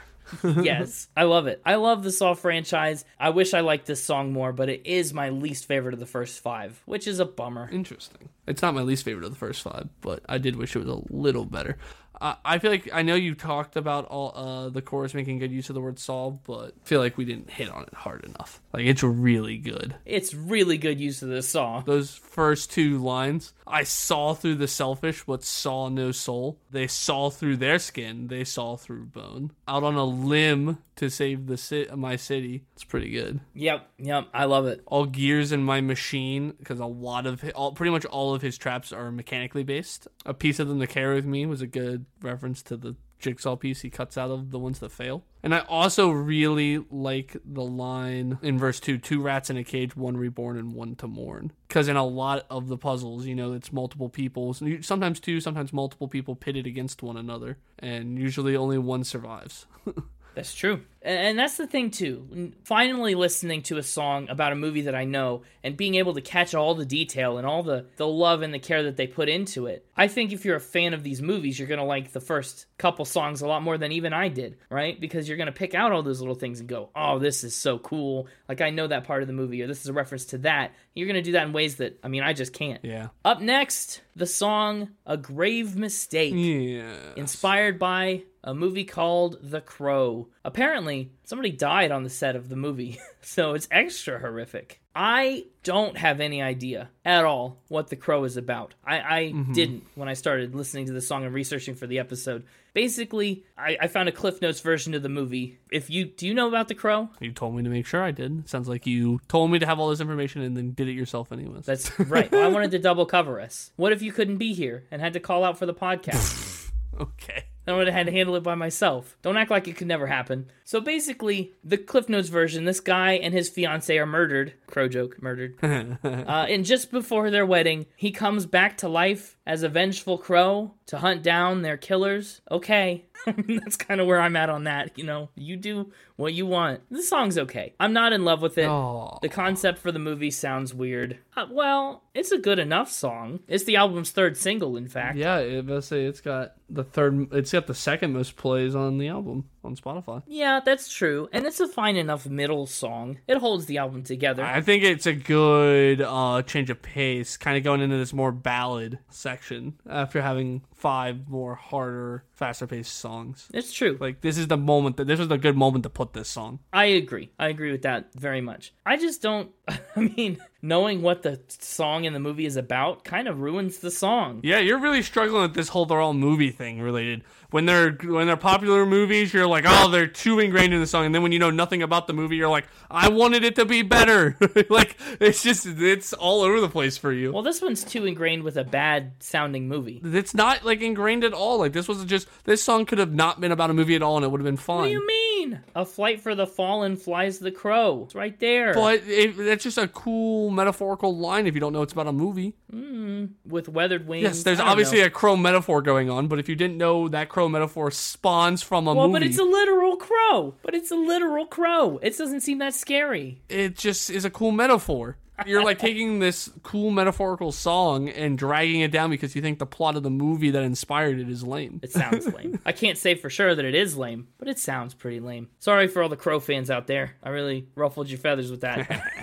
[0.44, 1.60] yes, I love it.
[1.66, 3.04] I love the Saw franchise.
[3.18, 6.06] I wish I liked this song more, but it is my least favorite of the
[6.06, 7.68] first five, which is a bummer.
[7.70, 8.28] Interesting.
[8.46, 10.88] It's not my least favorite of the first five, but I did wish it was
[10.88, 11.78] a little better.
[12.20, 15.70] I feel like I know you talked about all uh, the chorus making good use
[15.70, 18.60] of the word "solve," but I feel like we didn't hit on it hard enough.
[18.72, 19.94] Like it's really good.
[20.04, 21.84] It's really good use of this song.
[21.86, 26.58] Those first two lines, I saw through the selfish, but saw no soul.
[26.70, 29.52] They saw through their skin, they saw through bone.
[29.66, 32.64] Out on a limb to save the ci- my city.
[32.74, 33.40] It's pretty good.
[33.54, 34.82] Yep, yep, I love it.
[34.86, 38.58] All gears in my machine, because a lot of all, pretty much all of his
[38.58, 40.06] traps are mechanically based.
[40.26, 43.54] A piece of them to carry with me was a good reference to the jigsaw
[43.54, 45.24] piece he cuts out of the ones that fail.
[45.42, 49.96] And I also really like the line in verse 2 two rats in a cage,
[49.96, 51.52] one reborn and one to mourn.
[51.68, 55.72] Because in a lot of the puzzles, you know, it's multiple people, sometimes two, sometimes
[55.72, 59.66] multiple people pitted against one another, and usually only one survives.
[60.34, 60.82] That's true.
[61.02, 62.52] And that's the thing, too.
[62.64, 66.20] Finally, listening to a song about a movie that I know and being able to
[66.20, 69.28] catch all the detail and all the, the love and the care that they put
[69.30, 69.86] into it.
[69.96, 72.66] I think if you're a fan of these movies, you're going to like the first
[72.76, 74.98] couple songs a lot more than even I did, right?
[75.00, 77.54] Because you're going to pick out all those little things and go, oh, this is
[77.54, 78.26] so cool.
[78.48, 80.72] Like, I know that part of the movie, or this is a reference to that.
[80.94, 82.84] You're going to do that in ways that, I mean, I just can't.
[82.84, 83.08] yeah.
[83.24, 86.92] Up next, the song A Grave Mistake Yeah.
[87.16, 90.28] inspired by a movie called The Crow.
[90.46, 94.80] Apparently, apparently somebody died on the set of the movie, so it's extra horrific.
[94.94, 98.74] I don't have any idea at all what The Crow is about.
[98.84, 99.52] I, I mm-hmm.
[99.52, 102.44] didn't when I started listening to the song and researching for the episode.
[102.72, 105.58] Basically, I, I found a Cliff Notes version of the movie.
[105.70, 107.08] If you do you know about The Crow?
[107.20, 108.48] You told me to make sure I did.
[108.48, 111.30] Sounds like you told me to have all this information and then did it yourself
[111.30, 111.66] anyways.
[111.66, 112.30] That's right.
[112.30, 113.70] Well, I wanted to double cover us.
[113.76, 116.70] What if you couldn't be here and had to call out for the podcast?
[117.00, 117.44] okay.
[117.70, 119.16] I would have had to handle it by myself.
[119.22, 120.50] Don't act like it could never happen.
[120.64, 124.54] So basically, the Cliff Notes version, this guy and his fiance are murdered.
[124.66, 125.56] Crow joke, murdered.
[125.62, 130.74] uh, and just before their wedding, he comes back to life as a vengeful crow
[130.86, 132.40] to hunt down their killers.
[132.50, 133.06] Okay.
[133.26, 134.96] That's kind of where I'm at on that.
[134.96, 136.82] You know, you do what you want.
[136.90, 137.74] The song's okay.
[137.78, 138.68] I'm not in love with it.
[138.68, 139.18] Oh.
[139.22, 141.18] The concept for the movie sounds weird.
[141.36, 143.40] Uh, well, it's a good enough song.
[143.46, 145.16] It's the album's third single, in fact.
[145.16, 147.32] Yeah, must say it's got the third.
[147.32, 150.22] It's got the second most plays on the album on Spotify.
[150.26, 151.28] Yeah, that's true.
[151.32, 153.18] And it's a fine enough middle song.
[153.26, 154.44] It holds the album together.
[154.44, 158.32] I think it's a good uh, change of pace, kind of going into this more
[158.32, 163.48] ballad section after having five more harder, faster paced songs.
[163.52, 163.98] it's true.
[164.00, 166.60] Like this is the moment that this was a good moment to put this song.
[166.72, 167.30] I agree.
[167.38, 168.72] I agree with that very much.
[168.86, 169.50] I just don't.
[169.68, 173.90] I mean, knowing what the song in the movie is about kind of ruins the
[173.90, 174.40] song.
[174.42, 177.24] Yeah, you're really struggling with this whole they're all movie thing related.
[177.50, 181.06] When they're when they're popular movies, you're like, oh, they're too ingrained in the song,
[181.06, 183.64] and then when you know nothing about the movie, you're like, I wanted it to
[183.64, 184.36] be better.
[184.70, 187.32] like it's just it's all over the place for you.
[187.32, 190.00] Well, this one's too ingrained with a bad sounding movie.
[190.02, 191.58] it's not like ingrained at all.
[191.58, 194.16] Like this was just this song could have not been about a movie at all,
[194.16, 194.78] and it would have been fine.
[194.78, 195.60] What do you mean?
[195.74, 198.02] A flight for the fallen flies the crow.
[198.04, 198.74] It's right there.
[198.74, 202.12] But it, that's just a cool metaphorical line if you don't know it's about a
[202.12, 202.54] movie.
[202.70, 204.22] Hmm, with weathered wings.
[204.22, 205.06] Yes, there's obviously know.
[205.06, 208.86] a crow metaphor going on, but if you didn't know that crow metaphor spawns from
[208.86, 210.54] a Well, movie, it's a literal crow.
[210.62, 211.98] But it's a literal crow.
[212.02, 213.40] It doesn't seem that scary.
[213.48, 215.16] it just is a cool metaphor.
[215.46, 219.64] You're like taking this cool metaphorical song and dragging it down because you think the
[219.64, 221.80] plot of the movie that inspired it is lame.
[221.82, 222.60] It sounds lame.
[222.66, 225.48] I can't say for sure that it is lame, but it sounds pretty lame.
[225.58, 227.16] Sorry for all the crow fans out there.
[227.22, 229.02] I really ruffled your feathers with that.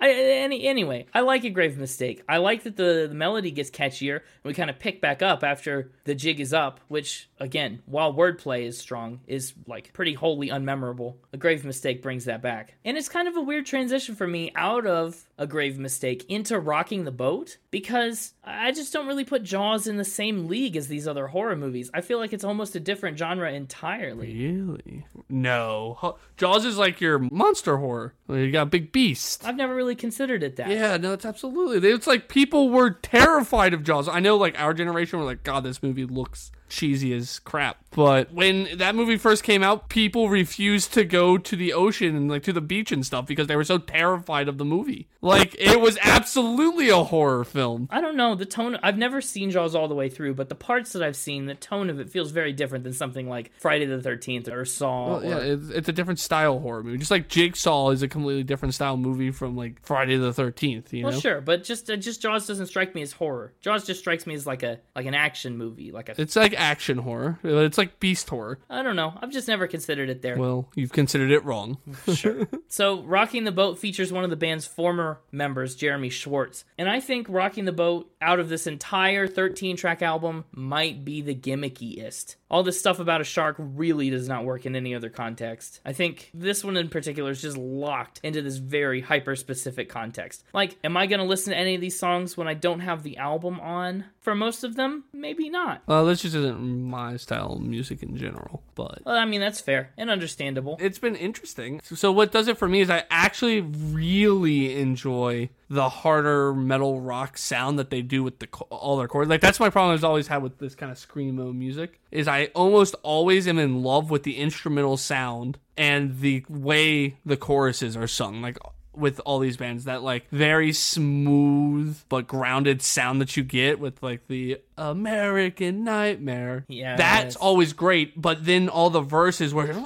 [0.00, 2.22] I, any, anyway, I like a grave mistake.
[2.28, 5.44] I like that the, the melody gets catchier and we kind of pick back up
[5.44, 10.48] after the jig is up, which, again, while wordplay is strong, is like pretty wholly
[10.48, 11.16] unmemorable.
[11.32, 12.76] A grave mistake brings that back.
[12.84, 16.58] And it's kind of a weird transition for me out of a grave mistake into
[16.58, 20.88] rocking the boat because I just don't really put Jaws in the same league as
[20.88, 21.90] these other horror movies.
[21.92, 24.32] I feel like it's almost a different genre entirely.
[24.34, 25.06] Really?
[25.28, 26.16] No.
[26.36, 28.14] Jaws is like your monster horror.
[28.28, 29.44] You got big beast.
[29.44, 30.68] I've never really considered it that.
[30.68, 31.88] Yeah, no, it's absolutely.
[31.90, 34.08] It's like people were terrified of Jaws.
[34.08, 38.32] I know, like our generation were like, "God, this movie looks cheesy as crap." But
[38.32, 42.44] when that movie first came out, people refused to go to the ocean and like
[42.44, 45.08] to the beach and stuff because they were so terrified of the movie.
[45.20, 47.88] Like it was absolutely a horror film.
[47.90, 48.78] I don't know the tone.
[48.82, 51.54] I've never seen Jaws all the way through, but the parts that I've seen, the
[51.54, 55.18] tone of it feels very different than something like Friday the Thirteenth or Saw.
[55.18, 56.98] Well, yeah, or- it's, it's a different style horror movie.
[56.98, 60.92] Just like Jigsaw is a completely different style movie from like Friday the Thirteenth.
[60.92, 63.52] You well, know, sure, but just uh, just Jaws doesn't strike me as horror.
[63.60, 65.90] Jaws just strikes me as like a like an action movie.
[65.90, 67.38] Like a it's like action horror.
[67.44, 68.58] Uh, it's like beast horror.
[68.68, 69.14] I don't know.
[69.20, 70.36] I've just never considered it there.
[70.36, 71.78] Well, you've considered it wrong.
[72.14, 72.46] Sure.
[72.68, 76.64] So, Rocking the Boat features one of the band's former members, Jeremy Schwartz.
[76.78, 81.20] And I think Rocking the Boat, out of this entire 13 track album, might be
[81.20, 82.36] the gimmickiest.
[82.50, 85.80] All this stuff about a shark really does not work in any other context.
[85.84, 90.42] I think this one in particular is just locked into this very hyper specific context.
[90.52, 93.02] Like, am I going to listen to any of these songs when I don't have
[93.04, 94.06] the album on?
[94.20, 95.82] For most of them, maybe not.
[95.86, 99.60] Well, this just isn't my style of music in general, but Well, I mean, that's
[99.60, 100.76] fair and understandable.
[100.80, 101.80] it's been interesting.
[101.84, 107.38] So what does it for me is I actually really enjoy the harder metal rock
[107.38, 109.30] sound that they do with the all their chords.
[109.30, 112.46] Like that's my problem I've always had with this kind of screamo music is I
[112.56, 118.08] almost always am in love with the instrumental sound and the way the choruses are
[118.08, 118.42] sung.
[118.42, 118.58] Like
[118.92, 124.02] with all these bands that like very smooth but grounded sound that you get with
[124.02, 126.64] like the American Nightmare.
[126.66, 126.98] Yes.
[126.98, 129.78] That's always great, but then all the verses where it's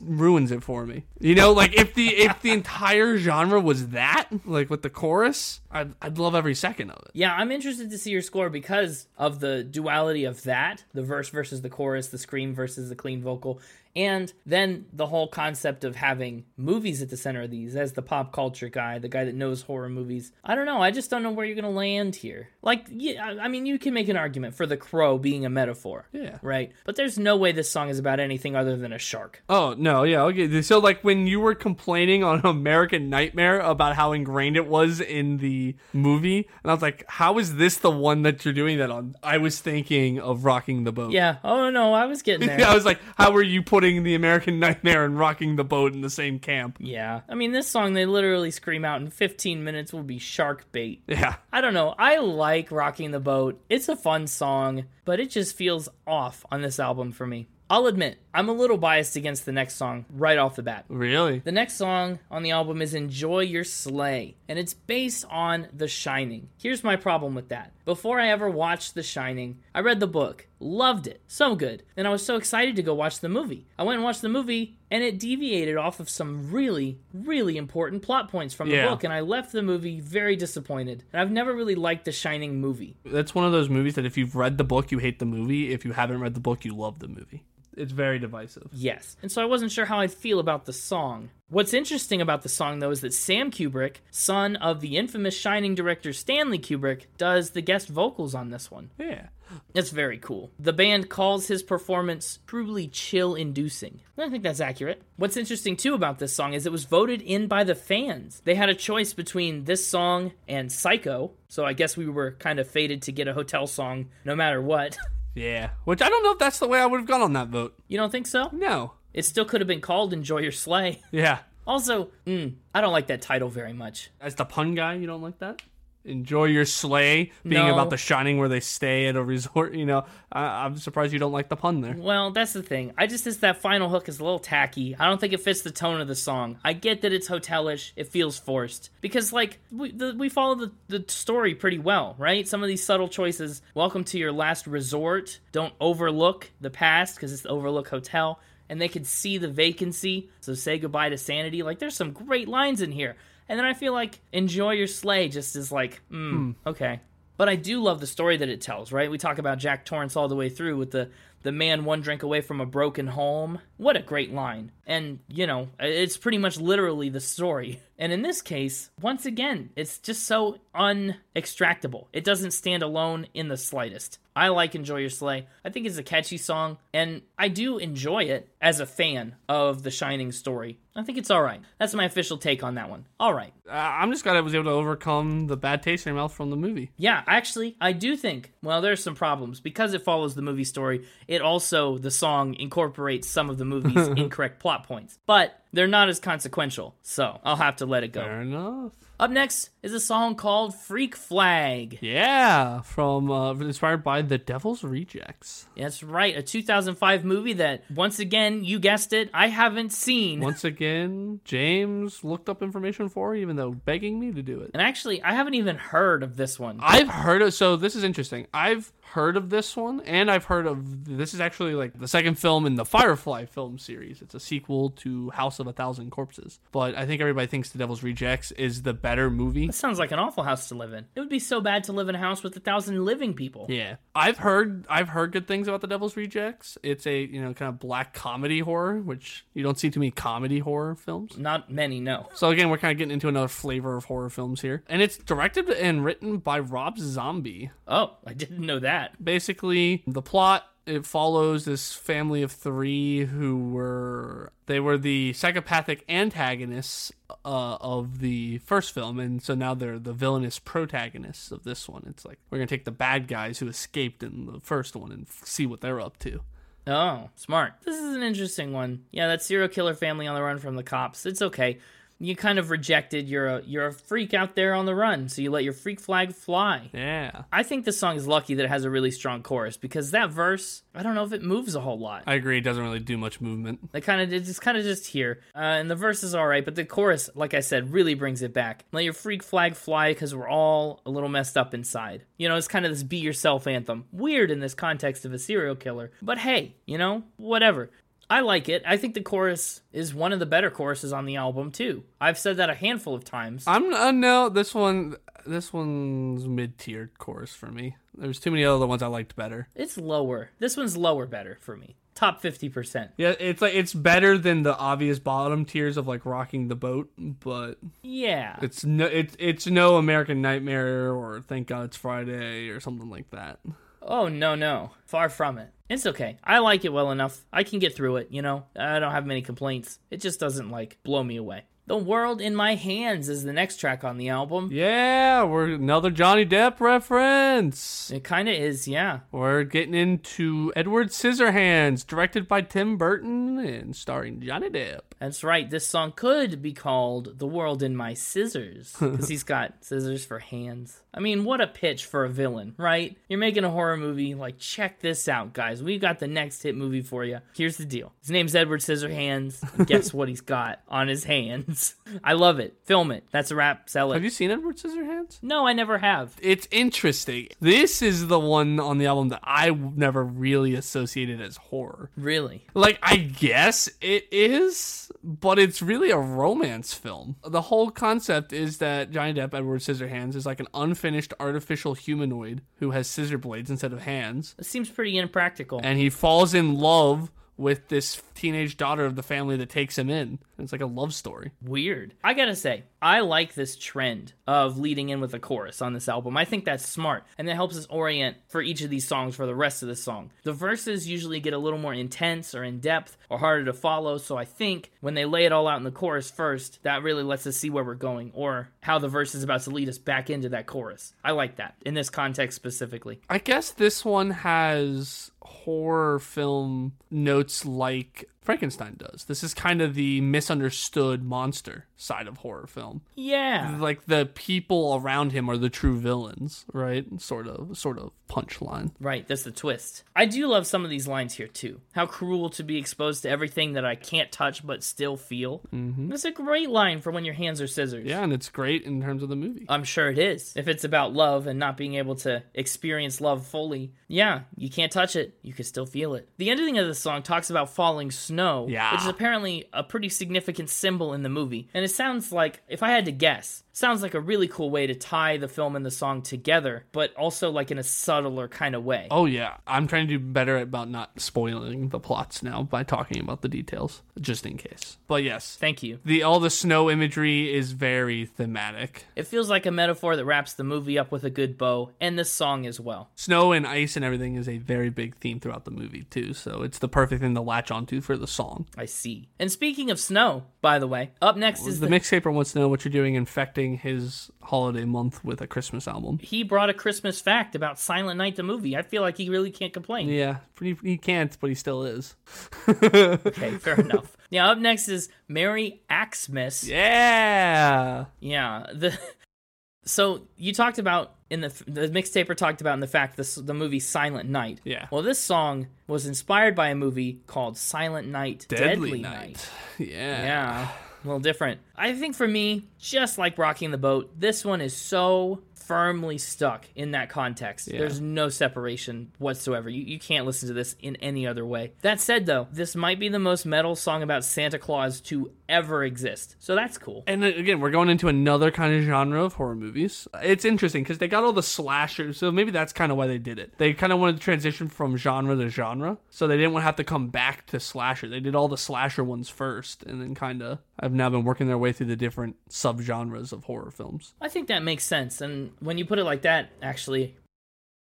[0.00, 1.04] ruins it for me.
[1.20, 5.60] You know, like if the if the entire genre was that, like with the chorus,
[5.70, 7.10] I'd, I'd love every second of it.
[7.14, 11.28] Yeah, I'm interested to see your score because of the duality of that the verse
[11.28, 13.60] versus the chorus, the scream versus the clean vocal,
[13.94, 18.02] And then the whole concept of having movies at the center of these, as the
[18.02, 20.32] pop culture guy, the guy that knows horror movies.
[20.42, 20.80] I don't know.
[20.80, 22.48] I just don't know where you're going to land here.
[22.62, 26.06] Like, yeah, I mean, you can make an argument for the crow being a metaphor.
[26.12, 26.38] Yeah.
[26.40, 26.72] Right?
[26.84, 29.42] But there's no way this song is about anything other than a shark.
[29.48, 30.62] Oh no, yeah, okay.
[30.62, 35.38] So like when you were complaining on American Nightmare about how ingrained it was in
[35.38, 38.90] the movie, and I was like, how is this the one that you're doing that
[38.90, 39.16] on?
[39.22, 41.12] I was thinking of Rocking the Boat.
[41.12, 41.36] Yeah.
[41.44, 42.66] Oh, no, I was getting there.
[42.66, 46.00] I was like, how are you putting the American Nightmare and Rocking the Boat in
[46.00, 46.76] the same camp?
[46.80, 47.22] Yeah.
[47.28, 51.02] I mean, this song, they literally scream out in 15 minutes will be shark bait.
[51.06, 51.36] Yeah.
[51.52, 51.94] I don't know.
[51.98, 53.60] I like Rocking the Boat.
[53.68, 57.48] It's a fun song, but it just feels off on this album for me.
[57.72, 60.84] I'll admit, I'm a little biased against the next song right off the bat.
[60.88, 61.38] Really?
[61.38, 65.88] The next song on the album is Enjoy Your Slay, and it's based on The
[65.88, 66.50] Shining.
[66.60, 67.72] Here's my problem with that.
[67.84, 72.06] Before I ever watched The Shining, I read the book, loved it, so good, and
[72.06, 73.66] I was so excited to go watch the movie.
[73.76, 78.02] I went and watched the movie, and it deviated off of some really, really important
[78.02, 78.88] plot points from the Yeah.
[78.88, 81.02] book, and I left the movie very disappointed.
[81.12, 82.98] And I've never really liked The Shining movie.
[83.04, 85.72] That's one of those movies that if you've read the book, you hate the movie.
[85.72, 87.42] If you haven't read the book, you love the movie.
[87.76, 88.68] It's very divisive.
[88.72, 89.16] Yes.
[89.22, 91.30] And so I wasn't sure how I'd feel about the song.
[91.48, 95.74] What's interesting about the song, though, is that Sam Kubrick, son of the infamous Shining
[95.74, 98.90] director Stanley Kubrick, does the guest vocals on this one.
[98.98, 99.26] Yeah.
[99.74, 100.50] It's very cool.
[100.58, 104.00] The band calls his performance truly chill inducing.
[104.16, 105.02] I think that's accurate.
[105.16, 108.40] What's interesting too about this song is it was voted in by the fans.
[108.44, 112.60] They had a choice between this song and Psycho, so I guess we were kind
[112.60, 114.96] of fated to get a hotel song no matter what.
[115.34, 115.70] Yeah.
[115.84, 117.74] Which I don't know if that's the way I would have gone on that vote.
[117.88, 118.50] you don't think so?
[118.52, 118.94] No.
[119.14, 121.02] It still could have been called Enjoy Your Slay.
[121.10, 121.38] Yeah.
[121.66, 124.10] Also, mm, I don't like that title very much.
[124.20, 125.62] As the pun guy, you don't like that?
[126.04, 127.72] Enjoy your slay being No.
[127.74, 129.74] about the shining where they stay at a resort.
[129.74, 131.94] You know, I, I'm surprised you don't like the pun there.
[131.96, 132.92] Well, that's the thing.
[132.98, 134.96] I just think that final hook is a little tacky.
[134.98, 136.58] I don't think it fits the tone of the song.
[136.64, 137.92] I get that it's hotelish.
[137.94, 142.48] It feels forced because, like, we the, we follow the, the story pretty well, right?
[142.48, 143.62] Some of these subtle choices.
[143.74, 145.38] Welcome to your last resort.
[145.52, 150.30] Don't overlook the past because it's the Overlook Hotel, and they could see the vacancy.
[150.40, 151.62] So say goodbye to sanity.
[151.62, 153.16] Like, there's some great lines in here.
[153.48, 157.00] And then I feel like enjoy your slay just is like, mm, okay.
[157.36, 159.10] But I do love the story that it tells, right?
[159.10, 161.10] We talk about Jack Torrance all the way through with the
[161.42, 163.58] the man one drink away from a broken home.
[163.76, 164.70] What a great line.
[164.86, 167.80] And, you know, it's pretty much literally the story.
[168.02, 172.06] And in this case, once again, it's just so unextractable.
[172.12, 174.18] It doesn't stand alone in the slightest.
[174.34, 175.46] I like Enjoy Your Slay.
[175.64, 179.82] I think it's a catchy song, and I do enjoy it as a fan of
[179.82, 180.78] the Shining story.
[180.94, 181.60] I think it's all right.
[181.78, 183.06] That's my official take on that one.
[183.18, 183.52] All right.
[183.68, 186.34] Uh, I'm just glad I was able to overcome the bad taste in your mouth
[186.34, 186.90] from the movie.
[186.96, 189.60] Yeah, actually, I do think, well, there's some problems.
[189.60, 194.08] Because it follows the movie story, it also, the song incorporates some of the movie's
[194.16, 195.18] incorrect plot points.
[195.26, 198.22] But they're not as consequential, so I'll have to let it go.
[198.22, 198.92] Fair enough.
[199.22, 201.96] Up next is a song called Freak Flag.
[202.00, 205.68] Yeah, from uh, inspired by The Devil's Rejects.
[205.76, 210.40] That's right, a 2005 movie that, once again, you guessed it, I haven't seen.
[210.52, 214.72] Once again, James looked up information for, even though begging me to do it.
[214.74, 216.80] And actually, I haven't even heard of this one.
[216.82, 218.48] I've heard of so this is interesting.
[218.52, 222.38] I've heard of this one and I've heard of this is actually like the second
[222.38, 224.22] film in the Firefly film series.
[224.22, 226.60] It's a sequel to House of a Thousand Corpses.
[226.72, 229.66] But I think everybody thinks The Devil's Rejects is the better movie.
[229.66, 231.06] That sounds like an awful house to live in.
[231.14, 233.66] It would be so bad to live in a house with a thousand living people.
[233.68, 233.96] Yeah.
[234.14, 236.78] I've heard I've heard good things about The Devil's Rejects.
[236.82, 240.10] It's a, you know, kind of black comedy horror, which you don't see too many
[240.10, 241.36] comedy horror films.
[241.36, 242.28] Not many, no.
[242.34, 244.82] So again, we're kind of getting into another flavor of horror films here.
[244.88, 247.70] And it's directed and written by Rob Zombie.
[247.86, 249.01] Oh, I didn't know that.
[249.22, 256.04] Basically the plot it follows this family of three who were they were the psychopathic
[256.08, 257.12] antagonists
[257.44, 262.04] uh, of the first film and so now they're the villainous protagonists of this one
[262.08, 265.28] it's like we're gonna take the bad guys who escaped in the first one and
[265.28, 266.40] see what they're up to
[266.86, 267.74] Oh, smart.
[267.84, 269.04] This is an interesting one.
[269.12, 271.24] Yeah, that serial killer family on the run from the cops.
[271.26, 271.78] It's okay.
[272.22, 273.28] You kind of rejected.
[273.28, 275.98] You're a you're a freak out there on the run, so you let your freak
[275.98, 276.88] flag fly.
[276.94, 280.12] yeah I think this song is lucky that it has a really strong chorus because
[280.12, 282.22] that verse, I don't know if it moves a whole lot.
[282.28, 285.08] i agree it doesn't really do much movement They kind of it's kind of just
[285.08, 288.14] here, uh, and the verse is all right, but the chorus, like I said, really
[288.14, 288.84] brings it back.
[288.92, 292.24] Let your freak flag fly because we're all a little messed up inside.
[292.38, 294.04] You know, it's kind of this be yourself anthem.
[294.12, 297.90] Weird in this context of a serial killer, but hey, you know, whatever.
[298.32, 298.82] I like it.
[298.86, 302.04] I think the chorus is one of the better choruses on the album too.
[302.20, 303.64] I've said that a handful of times.
[303.66, 305.16] i'm uh, no this one
[305.46, 307.96] this one's mid-tier chorus for me.
[308.16, 309.68] There's too many other ones I liked better.
[309.74, 310.50] It's lower.
[310.60, 311.96] This one's lower better for me.
[312.14, 313.08] Top 50%.
[313.16, 317.10] Yeah, it's like it's better than the obvious bottom tiers of like rocking the boat,
[317.18, 318.56] but Yeah.
[318.62, 323.30] it's no it's it's no American Nightmare or Thank God It's Friday or something like
[323.30, 323.58] that.
[324.04, 324.90] Oh, no, no.
[325.06, 325.70] Far from it.
[325.88, 326.38] It's okay.
[326.42, 327.44] I like it well enough.
[327.52, 328.64] I can get through it, you know?
[328.76, 329.98] I don't have many complaints.
[330.10, 331.64] It just doesn't, like, blow me away.
[331.84, 334.68] The World in My Hands is the next track on the album.
[334.72, 338.08] Yeah, we're another Johnny Depp reference.
[338.12, 339.20] It kind of is, yeah.
[339.32, 345.00] We're getting into Edward Scissorhands, directed by Tim Burton and starring Johnny Depp.
[345.18, 345.68] That's right.
[345.68, 350.38] This song could be called The World in My Scissors because he's got scissors for
[350.38, 351.00] hands.
[351.14, 353.16] I mean, what a pitch for a villain, right?
[353.28, 354.34] You're making a horror movie.
[354.34, 355.82] Like, check this out, guys.
[355.82, 357.40] We got the next hit movie for you.
[357.54, 359.62] Here's the deal His name's Edward Scissorhands.
[359.76, 361.24] And guess what he's got on his
[361.72, 361.94] hands?
[362.24, 362.76] I love it.
[362.84, 363.24] Film it.
[363.30, 363.88] That's a wrap.
[363.88, 364.14] Sell it.
[364.14, 365.42] Have you seen Edward Scissorhands?
[365.42, 366.36] No, I never have.
[366.40, 367.48] It's interesting.
[367.60, 372.10] This is the one on the album that I never really associated as horror.
[372.16, 372.66] Really?
[372.74, 377.36] Like, I guess it is, but it's really a romance film.
[377.46, 382.62] The whole concept is that Johnny Depp, Edward Scissorhands, is like an unfinished artificial humanoid
[382.76, 384.54] who has scissor blades instead of hands.
[384.58, 385.80] It seems pretty impractical.
[385.82, 390.10] And he falls in love with this teenage daughter of the family that takes him
[390.10, 390.38] in.
[390.58, 391.50] It's like a love story.
[391.62, 392.14] Weird.
[392.22, 396.08] I gotta say, I like this trend of leading in with a chorus on this
[396.08, 396.36] album.
[396.36, 399.46] I think that's smart, and that helps us orient for each of these songs for
[399.46, 400.30] the rest of the song.
[400.44, 404.18] The verses usually get a little more intense or in depth or harder to follow,
[404.18, 407.24] so I think when they lay it all out in the chorus first, that really
[407.24, 409.98] lets us see where we're going or how the verse is about to lead us
[409.98, 411.12] back into that chorus.
[411.24, 413.20] I like that in this context specifically.
[413.28, 415.31] I guess this one has
[415.64, 419.24] horror film notes like Frankenstein does.
[419.24, 423.02] This is kind of the misunderstood monster side of horror film.
[423.14, 423.76] Yeah.
[423.78, 427.06] Like the people around him are the true villains, right?
[427.20, 428.92] Sort of sort of punchline.
[428.98, 430.02] Right, that's the twist.
[430.16, 431.80] I do love some of these lines here too.
[431.92, 435.60] How cruel to be exposed to everything that I can't touch but still feel.
[435.72, 436.08] Mm-hmm.
[436.08, 438.06] That's a great line for when your hands are scissors.
[438.06, 439.66] Yeah, and it's great in terms of the movie.
[439.68, 440.54] I'm sure it is.
[440.56, 444.90] If it's about love and not being able to experience love fully, yeah, you can't
[444.90, 445.38] touch it.
[445.42, 446.28] You can still feel it.
[446.38, 448.31] The ending of the song talks about falling snow,
[448.68, 448.92] Yeah.
[448.92, 451.68] which is apparently a pretty significant symbol in the movie.
[451.74, 454.86] And it sounds like, if I had to guess, sounds like a really cool way
[454.86, 458.74] to tie the film and the song together, but also like in a subtler kind
[458.74, 459.08] of way.
[459.10, 463.20] Oh yeah, I'm trying to do better about not spoiling the plots now by talking
[463.20, 464.98] about the details, just in case.
[465.08, 465.98] But yes, Thank you.
[466.04, 469.04] the all the snow imagery is very thematic.
[469.16, 472.18] It feels like a metaphor that wraps the movie up with a good bow, and
[472.18, 473.10] this song as well.
[473.14, 476.62] Snow and ice and everything is a very big theme throughout the movie too, so
[476.62, 478.66] it's the perfect thing to latch onto for the song.
[478.76, 479.28] I see.
[479.38, 481.94] And speaking of snow, by the way, up next is The the.
[481.96, 486.18] mixtaper wants to know what you're doing infecting his holiday month with a Christmas album.
[486.22, 488.76] he brought a Christmas fact about Silent Night the movie.
[488.76, 490.08] I feel like he really can't complain.
[490.08, 492.14] Yeah, he can't, but he still is.
[492.68, 494.16] Okay, fair enough.
[494.30, 496.66] Now up next is Merry Axemas.
[496.66, 498.06] Yeah.
[498.20, 498.98] Yeah, the
[499.84, 503.54] so you talked about in the the mixtaper talked about in the fact this the
[503.54, 504.60] movie Silent Night.
[504.64, 504.86] Yeah.
[504.90, 509.48] Well, this song was inspired by a movie called Silent Night, Deadly, Night.
[509.78, 509.86] Yeah.
[510.24, 510.68] Yeah,
[511.04, 511.60] a little different.
[511.76, 516.66] I think for me, just like rocking the boat, this one is so firmly stuck
[516.74, 517.68] in that context.
[517.70, 519.68] There's no separation whatsoever.
[519.68, 521.72] You, you can't listen to this in any other way.
[521.82, 525.84] That said, though, this might be the most metal song about Santa Claus to ever
[525.84, 526.36] exist.
[526.38, 527.04] So that's cool.
[527.06, 530.08] And uh, again, we're going into another kind of genre of horror movies.
[530.22, 533.18] It's interesting because they got all the slashers, so maybe that's kind of why they
[533.18, 533.52] did it.
[533.58, 536.66] They kind of wanted to transition from genre to genre, so they didn't want to
[536.66, 538.08] have to come back to slasher.
[538.08, 541.46] They did all the slasher ones first, and then kind of have now been working
[541.46, 544.14] their way through the different subgenres of horror films.
[544.20, 545.20] I think that makes sense.
[545.20, 547.14] And when you put it like that, actually,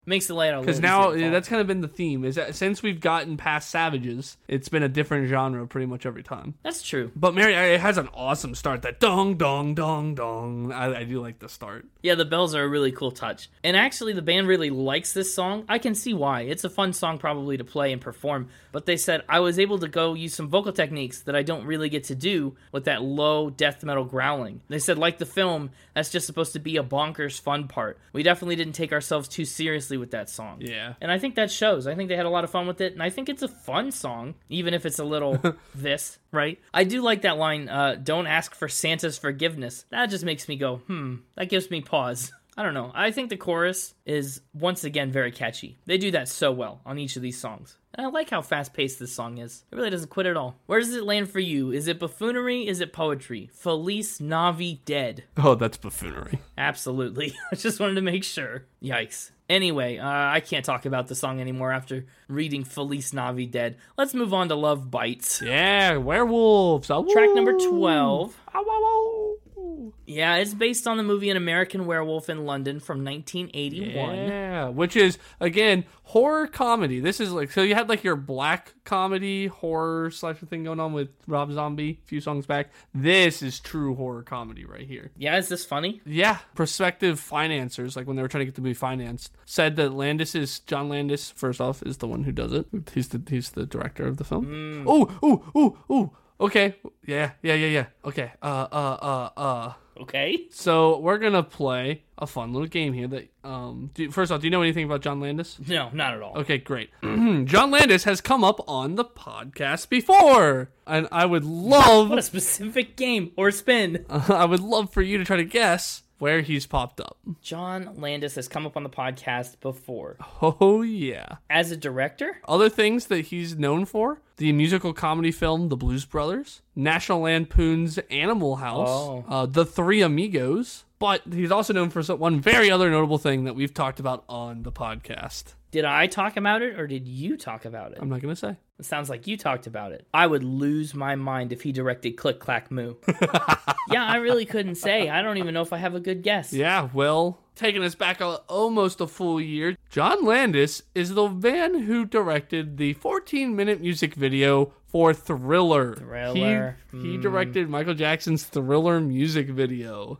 [0.05, 2.23] makes the layout a Because now yeah, that's kind of been the theme.
[2.25, 6.23] Is that since we've gotten past Savages, it's been a different genre pretty much every
[6.23, 6.55] time.
[6.63, 7.11] that's true.
[7.15, 8.81] But Merry, it has an awesome start.
[8.83, 10.71] That dong dong dong dong.
[10.71, 11.85] I, I do like the start.
[12.01, 13.49] Yeah, the bells are a really cool touch.
[13.63, 15.65] And actually, the band really likes this song.
[15.67, 16.41] I can see why.
[16.41, 18.49] It's a fun song, probably, to play and perform.
[18.71, 21.65] But they said, I was able to go use some vocal techniques that I don't
[21.65, 24.61] really get to do with that low death metal growling.
[24.67, 27.97] They said, like the film, that's just supposed to be a bonkers fun part.
[28.13, 30.57] We definitely didn't take ourselves too seriously with that song.
[30.61, 30.93] Yeah.
[31.01, 31.87] And I think that shows.
[31.87, 33.47] I think they had a lot of fun with it, and I think it's a
[33.47, 35.39] fun song, even if it's a little
[35.75, 36.59] this, right?
[36.73, 39.85] I do like that line, uh, don't ask for Santa's forgiveness.
[39.89, 42.31] That just makes me go, hmm, that gives me pause.
[42.57, 42.91] I don't know.
[42.95, 45.77] I think the chorus is once again very catchy.
[45.85, 47.77] They do that so well on each of these songs.
[47.93, 49.65] And I like how fast paced this song is.
[49.71, 50.55] It really doesn't quit at all.
[50.65, 51.71] Where does it land for you?
[51.71, 52.65] Is it buffoonery?
[52.65, 53.49] Is it poetry?
[53.53, 55.25] Felice Navi dead.
[55.35, 56.39] Oh, that's buffoonery.
[56.57, 57.33] Absolutely.
[57.51, 58.65] I just wanted to make sure.
[58.81, 59.31] Yikes.
[59.47, 63.77] Anyway, uh, I can't talk about the song anymore after reading Felice Navi dead.
[63.97, 65.41] Let's move on to Love Bites.
[65.41, 66.87] Yeah, werewolves.
[66.87, 68.41] Track number 12.
[70.07, 70.11] Ah.
[70.11, 74.15] Yeah, it's based on the movie An American Werewolf in London from 1981.
[74.15, 76.99] Yeah, which is again horror comedy.
[76.99, 80.93] This is like so you had like your black comedy horror slasher thing going on
[80.93, 82.71] with Rob Zombie a few songs back.
[82.93, 85.11] This is true horror comedy right here.
[85.17, 86.01] Yeah, is this funny?
[86.05, 89.93] Yeah, prospective financiers, like when they were trying to get the movie financed, said that
[89.93, 91.31] Landis is John Landis.
[91.31, 92.67] First off, is the one who does it.
[92.93, 94.83] He's the he's the director of the film.
[94.87, 96.11] Oh, oh, oh, oh.
[96.39, 96.75] Okay,
[97.05, 97.85] yeah, yeah, yeah, yeah.
[98.03, 99.73] Okay, uh, uh, uh, uh.
[100.01, 100.47] Okay.
[100.51, 103.07] So we're gonna play a fun little game here.
[103.07, 105.57] That um, do, first off, do you know anything about John Landis?
[105.67, 106.37] No, not at all.
[106.39, 106.89] Okay, great.
[107.01, 112.23] John Landis has come up on the podcast before, and I would love, What a
[112.23, 114.05] specific game or spin.
[114.09, 117.17] I would love for you to try to guess where he's popped up.
[117.41, 120.17] John Landis has come up on the podcast before.
[120.41, 121.37] Oh yeah.
[121.49, 122.37] As a director?
[122.47, 127.97] Other things that he's known for: the musical comedy film The Blues Brothers, National Lampoon's
[128.09, 129.25] Animal House, Oh.
[129.27, 130.84] uh, The Three Amigos.
[130.99, 134.23] But he's also known for some- one very other notable thing that we've talked about
[134.29, 135.55] on the podcast.
[135.71, 137.97] Did I talk about it or did you talk about it?
[138.01, 138.55] I'm not gonna say.
[138.79, 140.07] It sounds like you talked about it.
[140.13, 142.95] I would lose my mind if he directed Click Clack Moo.
[143.91, 145.09] yeah, I really couldn't say.
[145.09, 146.53] I don't even know if I have a good guess.
[146.53, 151.81] Yeah, well, taking us back a, almost a full year, John Landis is the man
[151.81, 155.95] who directed the 14 minute music video for Thriller.
[155.95, 157.71] Thriller, He, he directed hmm.
[157.71, 160.19] Michael Jackson's Thriller music video.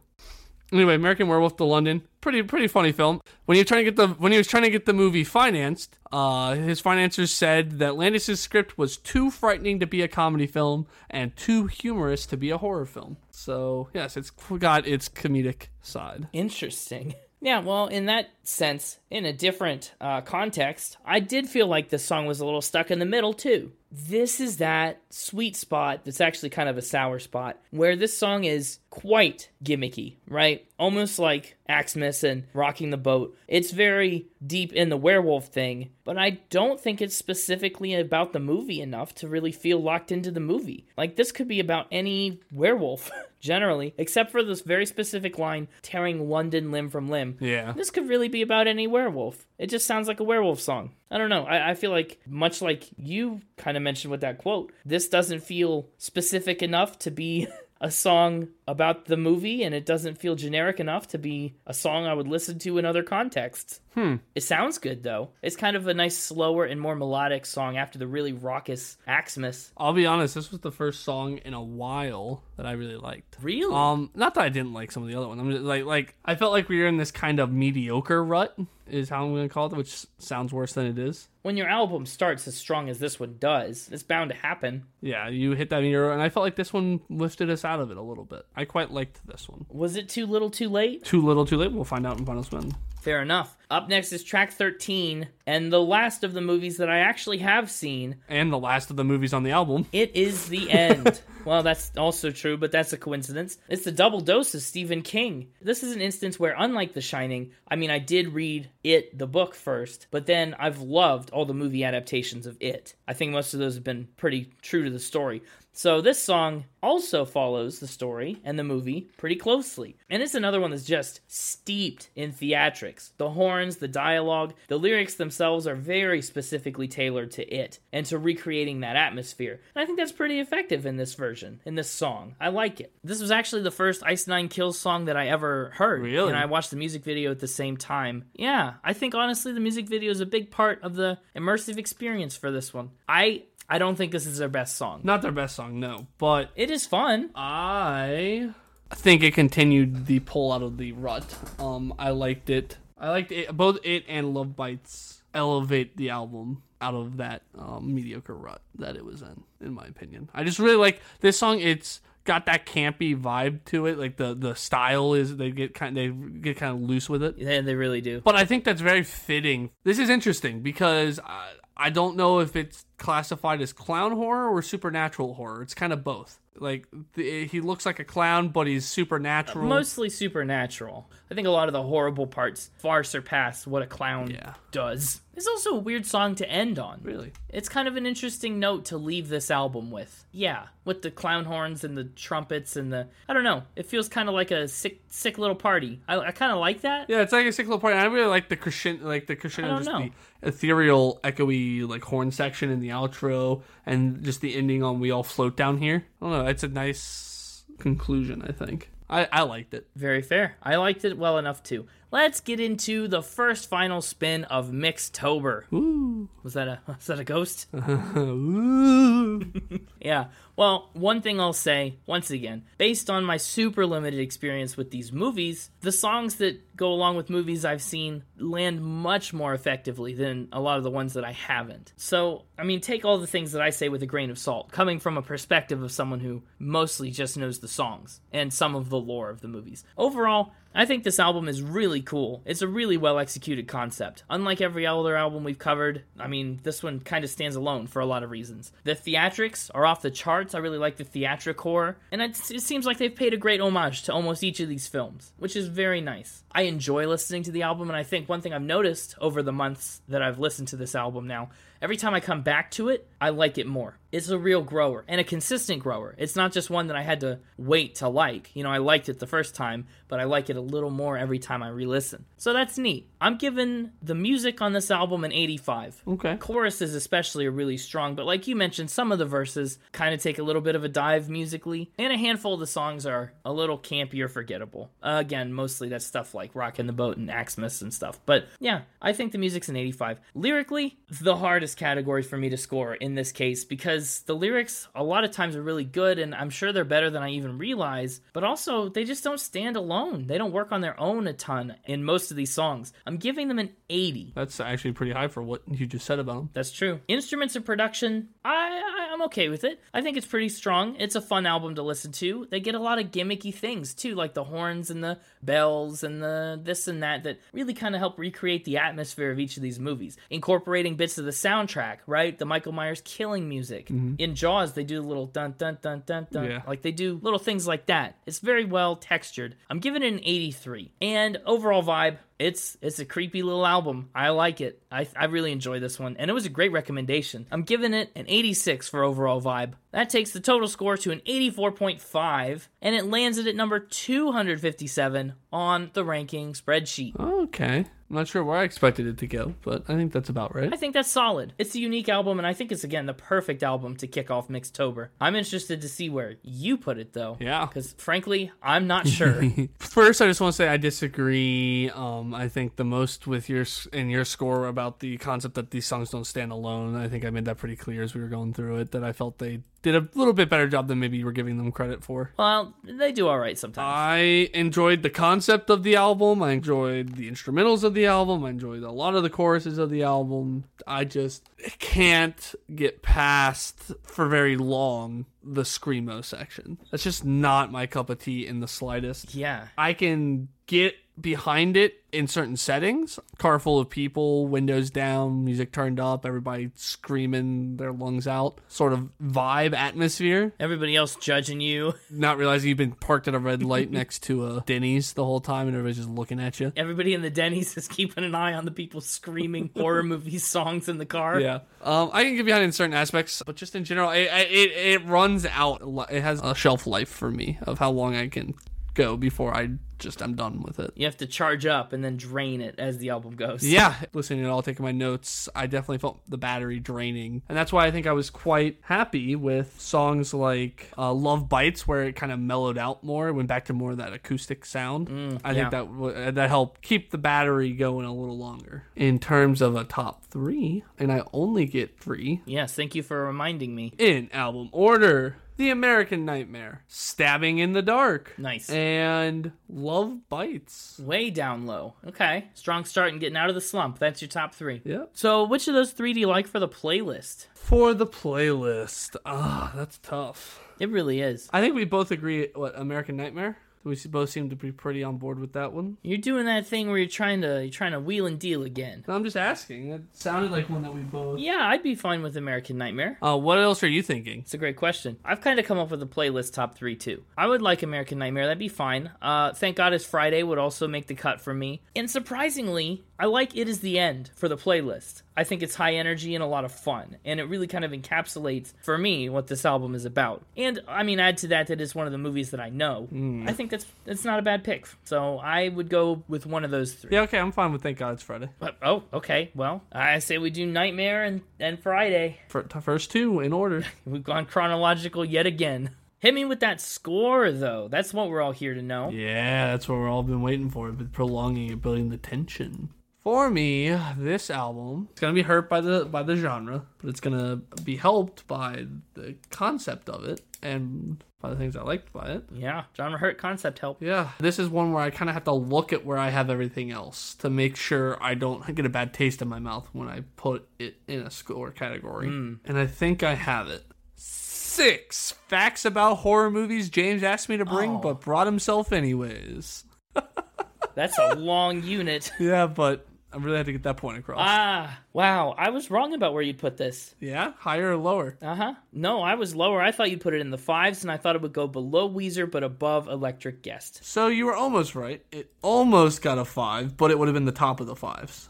[0.72, 3.22] Anyway, American Werewolf to London, pretty pretty funny film.
[3.46, 5.24] When he was trying to get the when he was trying to get the movie
[5.24, 10.48] financed, uh, his financiers said that Landis's script was too frightening to be a comedy
[10.48, 13.18] film and too humorous to be a horror film.
[13.32, 16.28] So yes, it's got its comedic side.
[16.34, 17.16] Interesting.
[17.42, 22.04] Yeah, well, in that sense, in a different uh, context, I did feel like this
[22.04, 23.72] song was a little stuck in the middle, too.
[23.98, 28.44] This is that sweet spot that's actually kind of a sour spot where this song
[28.44, 30.66] is quite gimmicky, right?
[30.78, 33.38] Almost like Axemas and Rocking the Boat.
[33.48, 38.40] It's very deep in the werewolf thing, but I don't think it's specifically about the
[38.40, 40.86] movie enough to really feel locked into the movie.
[40.98, 43.12] Like, this could be about any werewolf.
[43.42, 47.38] Generally, except for this very specific line, tearing London limb from limb.
[47.40, 47.74] Yeah.
[47.74, 49.46] This could really be about any werewolf.
[49.60, 50.94] It just sounds like a werewolf song.
[51.12, 51.44] I don't know.
[51.44, 55.44] I, I feel like, much like you kind of mentioned with that quote, this doesn't
[55.44, 57.48] feel specific enough to be
[57.82, 62.06] a song about the movie, and it doesn't feel generic enough to be a song
[62.06, 63.80] I would listen to in other contexts.
[63.94, 64.16] Hmm.
[64.34, 65.30] It sounds good, though.
[65.42, 69.72] It's kind of a nice, slower, and more melodic song after the really raucous Axemas.
[69.78, 73.38] I'll be honest, this was the first song in a while that I really liked.
[73.42, 73.74] Really?
[73.74, 75.40] Um, not that I didn't like some of the other ones.
[75.40, 78.58] I'm just, like, like I felt like we were in this kind of mediocre rut,
[78.88, 81.28] is how I'm going to call it, which sounds worse than it is.
[81.42, 84.84] when your album starts as strong as this one does, it's bound to happen.
[85.02, 87.92] Yeah, you hit that mediocre, and I felt like this one lifted us out of
[87.92, 88.46] it a little bit.
[88.56, 89.66] I quite liked this one.
[89.70, 91.04] Was it too little too late?
[91.04, 91.72] Too little, too late.
[91.72, 92.72] We'll find out in final spin.
[93.02, 93.56] Fair enough.
[93.70, 97.70] Up next is track 13, and the last of the movies that I actually have
[97.70, 98.16] seen.
[98.28, 99.86] And the last of the movies on the album.
[99.92, 101.22] It is the end.
[101.46, 103.60] well, that's also true, but that's a coincidence.
[103.70, 105.50] It's the double dose of Stephen King.
[105.62, 109.28] This is an instance where, unlike The Shining, I mean, I did read It, the
[109.28, 112.96] book, first, but then I've loved all the movie adaptations of It.
[113.08, 115.44] I think most of those have been pretty true to the story.
[115.78, 119.98] So this song also follows the story and the movie pretty closely.
[120.10, 123.12] And it's another one that's just steeped in theatrics.
[123.18, 128.18] The horns, the dialogue, the lyrics themselves are very specifically tailored to it and to
[128.18, 129.60] recreating that atmosphere.
[129.76, 132.36] And I think that's pretty effective in this version, in this song.
[132.40, 132.94] I like it.
[133.04, 136.04] This was actually the first Ice Nine Kills song that I ever heard.
[136.04, 136.30] Really?
[136.30, 138.26] And I watched the music video at the same time.
[138.34, 142.38] Yeah, I think honestly the music video is a big part of the immersive experience
[142.38, 142.92] for this one.
[143.10, 145.02] I I don't think this is their best song.
[145.04, 146.08] Not their best song, no.
[146.18, 147.32] But It is fun.
[147.36, 148.52] I
[148.92, 151.36] think it continued the pull out of the rut.
[151.60, 152.78] Um, I liked it.
[152.98, 153.56] I liked it.
[153.56, 158.96] Both it and Love Bites elevate the album out of that um, mediocre rut that
[158.96, 160.30] it was in, in my opinion.
[160.34, 161.60] I just really like this song.
[161.60, 163.98] It's got that campy vibe to it.
[163.98, 167.36] Like the the style is they get kind they get kind of loose with it.
[167.38, 168.22] Yeah, they really do.
[168.22, 169.72] But I think that's very fitting.
[169.84, 174.62] This is interesting because I, I don't know if it's classified as clown horror or
[174.62, 175.62] supernatural horror.
[175.62, 176.40] It's kind of both.
[176.58, 179.66] Like the, he looks like a clown, but he's supernatural.
[179.66, 181.10] Mostly supernatural.
[181.30, 184.54] I think a lot of the horrible parts far surpass what a clown Yeah.
[184.72, 185.22] does.
[185.36, 187.02] It's also a weird song to end on.
[187.04, 187.34] really.
[187.50, 190.26] It's kind of an interesting note to leave this album with.
[190.32, 193.64] Yeah, with the clown horns and the trumpets and the I don't know.
[193.76, 196.00] It feels kind of like a sick, sick little party.
[196.08, 197.10] I, I kind of like that.
[197.10, 199.76] Yeah, it's like a sick little party I really like the crescendo, like the crescendo,
[199.78, 200.00] just know.
[200.42, 205.12] the ethereal, echoey like horn section in the outro, and just the ending on "We
[205.12, 206.50] All Float Down Here." I don't know.
[206.50, 208.44] It's a nice conclusion.
[208.48, 209.88] I think I I liked it.
[209.96, 210.56] Very fair.
[210.64, 211.86] I liked it well enough too.
[212.16, 215.64] Let's get into the first final spin of Mixtober.
[215.74, 216.30] Ooh.
[216.44, 217.68] Was that a was that a ghost?
[220.06, 220.26] Yeah.
[220.56, 225.12] Well, one thing I'll say, once again, based on my super limited experience with these
[225.12, 230.48] movies, the songs that go along with movies I've seen land much more effectively than
[230.54, 231.92] a lot of the ones that I haven't.
[231.98, 234.72] So, I mean, take all the things that I say with a grain of salt,
[234.72, 238.90] coming from a perspective of someone who mostly just knows the songs and some of
[238.90, 239.84] the lore of the movies.
[239.98, 242.42] Overall, I think this album is really cool.
[242.46, 244.24] It's a really well executed concept.
[244.30, 248.02] Unlike every other album we've covered, I mean, this one kind of stands alone for
[248.02, 248.74] a lot of reasons.
[248.84, 250.54] The theatrics are off the charts.
[250.54, 254.04] I really like the theatric horror, and it seems like they've paid a great homage
[254.04, 256.44] to almost each of these films, which is very nice.
[256.52, 259.54] I enjoy listening to the album, and I think one thing I've noticed over the
[259.54, 263.08] months that I've listened to this album now, every time I come back to it,
[263.22, 263.98] I like it more.
[264.16, 266.16] It's a real grower and a consistent grower.
[266.18, 268.50] It's not just one that I had to wait to like.
[268.56, 271.18] You know, I liked it the first time, but I like it a little more
[271.18, 272.24] every time I re listen.
[272.38, 273.10] So that's neat.
[273.20, 276.04] I'm giving the music on this album an 85.
[276.08, 276.38] Okay.
[276.38, 280.14] Choruses, is especially, are really strong, but like you mentioned, some of the verses kind
[280.14, 283.06] of take a little bit of a dive musically, and a handful of the songs
[283.06, 284.92] are a little campy or forgettable.
[285.04, 288.20] Uh, again, mostly that's stuff like Rockin' the Boat and Axemas and stuff.
[288.26, 290.20] But yeah, I think the music's an 85.
[290.36, 295.04] Lyrically, the hardest category for me to score in this case because the lyrics a
[295.04, 298.22] lot of times are really good, and I'm sure they're better than I even realize,
[298.34, 300.28] but also they just don't stand alone.
[300.28, 302.94] They don't work on their own a ton in most of these songs.
[303.06, 304.34] I'm giving them an 80.
[304.36, 306.50] That's actually pretty high for what you just said about them.
[306.54, 307.00] That's true.
[307.08, 309.80] Instruments and production, I, I I'm okay with it.
[309.94, 310.98] I think it's pretty strong.
[311.00, 312.48] It's a fun album to listen to.
[312.52, 316.22] They get a lot of gimmicky things too, like the horns and the bells and
[316.22, 319.64] the this and that that really kind of help recreate the atmosphere of each of
[319.64, 322.38] these movies, incorporating bits of the soundtrack, right?
[322.38, 323.88] The Michael Myers killing music.
[323.88, 324.16] Mm-hmm.
[324.18, 326.44] In Jaws, they do a little dun dun dun dun dun.
[326.44, 326.62] Yeah.
[326.68, 328.18] Like they do little things like that.
[328.26, 329.56] It's very well textured.
[329.70, 330.92] I'm giving it an 83.
[331.02, 334.10] And overall vibe, it's it's a creepy little album.
[334.14, 334.82] I like it.
[334.92, 337.48] I, I really enjoy this one, and it was a great recommendation.
[337.52, 339.74] I'm giving it an 86 for overall vibe.
[339.96, 345.34] That takes the total score to an 84.5, and it lands it at number 257
[345.54, 347.18] on the ranking spreadsheet.
[347.18, 347.86] Okay.
[348.10, 350.72] I'm not sure where I expected it to go, but I think that's about right.
[350.72, 351.54] I think that's solid.
[351.58, 354.48] It's a unique album, and I think it's again the perfect album to kick off
[354.48, 355.08] Mixtober.
[355.20, 357.38] I'm interested to see where you put it though.
[357.40, 357.66] Yeah.
[357.66, 359.42] Because frankly, I'm not sure.
[359.80, 361.90] First, I just want to say I disagree.
[361.90, 365.88] Um, I think the most with your in your score about the concept that these
[365.88, 366.96] songs don't stand alone.
[366.96, 368.92] I think I made that pretty clear as we were going through it.
[368.92, 371.58] That I felt they did a little bit better job than maybe you were giving
[371.58, 372.32] them credit for.
[372.38, 373.86] well, they do all right sometimes.
[373.88, 376.42] I enjoyed the concept of the album.
[376.42, 378.44] I enjoyed the instrumentals of the album.
[378.46, 380.64] I enjoyed a lot of the choruses of the album.
[380.88, 381.48] I just
[381.80, 386.78] can't get past for very long the screamo section.
[386.92, 389.36] That's just not my cup of tea in the slightest.
[389.36, 389.68] yeah.
[389.78, 393.20] I can get behind it in certain settings.
[393.38, 398.94] Car full of people, windows down, music turned up, everybody screaming their lungs out, sort
[398.94, 400.54] of vibe atmosphere.
[400.60, 401.94] Everybody else judging you.
[402.10, 405.40] Not realizing you've been parked at a red light next to a Denny's the whole
[405.40, 406.74] time and everybody's just looking at you.
[406.76, 410.90] Everybody in the Denny's is keeping an eye on the people screaming horror movie songs
[410.90, 411.40] in the car.
[411.40, 414.72] Yeah, um, I can get behind in certain aspects, but just in general, it, it
[414.72, 415.82] it runs out.
[416.10, 418.54] It has a shelf life for me of how long I can
[418.94, 420.92] go before I just I'm done with it.
[420.96, 423.64] You have to charge up and then drain it as the album goes.
[423.76, 427.42] Yeah, listening to it all, taking my notes, I definitely felt the battery draining.
[427.50, 431.86] And that's why I think I was quite happy with songs like uh, Love Bites,
[431.88, 435.10] where it kind of mellowed out more, went back to more of that acoustic sound.
[435.44, 435.54] I yeah.
[435.70, 438.84] think that w- that helped keep the battery going a little longer.
[438.96, 443.26] In terms of a top three, and I only get three Yes, thank you for
[443.26, 443.94] reminding me.
[443.98, 445.38] in album order.
[445.58, 448.70] The American Nightmare, Stabbing in the Dark, Nice.
[448.70, 449.54] and
[449.86, 451.00] Love Bites.
[451.00, 451.94] Way down low.
[452.08, 452.46] Okay.
[452.56, 454.00] Strong start and getting out of the slump.
[454.00, 454.82] That's your top three.
[454.84, 455.12] Yep.
[455.14, 457.46] So, which of those three do you like for the playlist?
[457.54, 460.60] For the playlist, ah, that's tough.
[460.80, 461.48] It really is.
[461.54, 462.48] I think we both agree.
[462.56, 463.60] What American Nightmare?
[463.86, 465.98] We both seem to be pretty on board with that one.
[466.02, 469.06] You're doing that thing where you're trying to you're trying to wheel and deal again.
[469.08, 469.92] No, I'm just asking.
[469.92, 471.40] It sounded like one that we both.
[471.40, 473.20] Yeah, I'd be fine with American Nightmare.
[473.22, 474.40] Uh, what else are you thinking?
[474.40, 475.18] It's a great question.
[475.24, 477.24] I've kind of come up with a playlist top three too.
[477.38, 478.46] I would like American Nightmare.
[478.46, 479.12] That'd be fine.
[479.22, 481.82] Uh, Thank God It's Friday would also make the cut for me.
[481.96, 485.22] And surprisingly, I like It Is the End for the playlist.
[485.38, 487.92] I think it's high energy and a lot of fun, and it really kind of
[487.92, 490.44] encapsulates for me what this album is about.
[490.58, 493.08] And I mean, add to that that it's one of the movies that I know.
[493.10, 493.48] Hmm.
[493.48, 494.88] I think that's that's not a bad pick.
[495.06, 497.12] So I would go with one of those three.
[497.14, 498.50] Yeah, okay, I'm fine with Thank God It's Friday.
[498.60, 499.52] But, oh, okay.
[499.56, 502.40] Well, I say we do Nightmare and, and Friday.
[502.50, 503.86] For, first two in order.
[504.06, 505.92] We've gone chronological yet again.
[506.20, 507.88] Hit me with that score, though.
[507.88, 509.10] That's what we're all here to know.
[509.10, 512.90] Yeah, that's what we've all been waiting for, but prolonging and building the tension.
[513.26, 513.90] For me,
[514.20, 517.96] this album it's gonna be hurt by the by the genre, but it's gonna be
[517.98, 518.86] helped by
[519.16, 522.44] the concept of it and by the things I liked by it.
[522.54, 524.00] Yeah, genre hurt concept help.
[524.00, 526.52] Yeah, this is one where I kind of have to look at where I have
[526.52, 530.08] everything else to make sure I don't get a bad taste in my mouth when
[530.08, 532.28] I put it in a score category.
[532.28, 532.54] Hmm.
[532.66, 533.86] And I think I have it.
[534.14, 537.98] Six facts about horror movies James asked me to bring, Oh.
[537.98, 539.84] but brought himself anyways.
[540.94, 542.32] That's a long unit.
[542.40, 544.38] Yeah, but I really had to get that point across.
[544.40, 545.54] Ah, wow.
[545.58, 547.14] I was wrong about where you'd put this.
[547.20, 548.38] yeah, higher or lower?
[548.42, 548.74] Uh huh.
[548.94, 549.82] No, I was lower.
[549.82, 552.10] I thought you'd put it in the fives, and I thought it would go below
[552.10, 554.00] Weezer but above Electric Guest.
[554.06, 555.22] So you were almost right.
[555.34, 558.48] It almost got a five, but it would have been the top of the fives.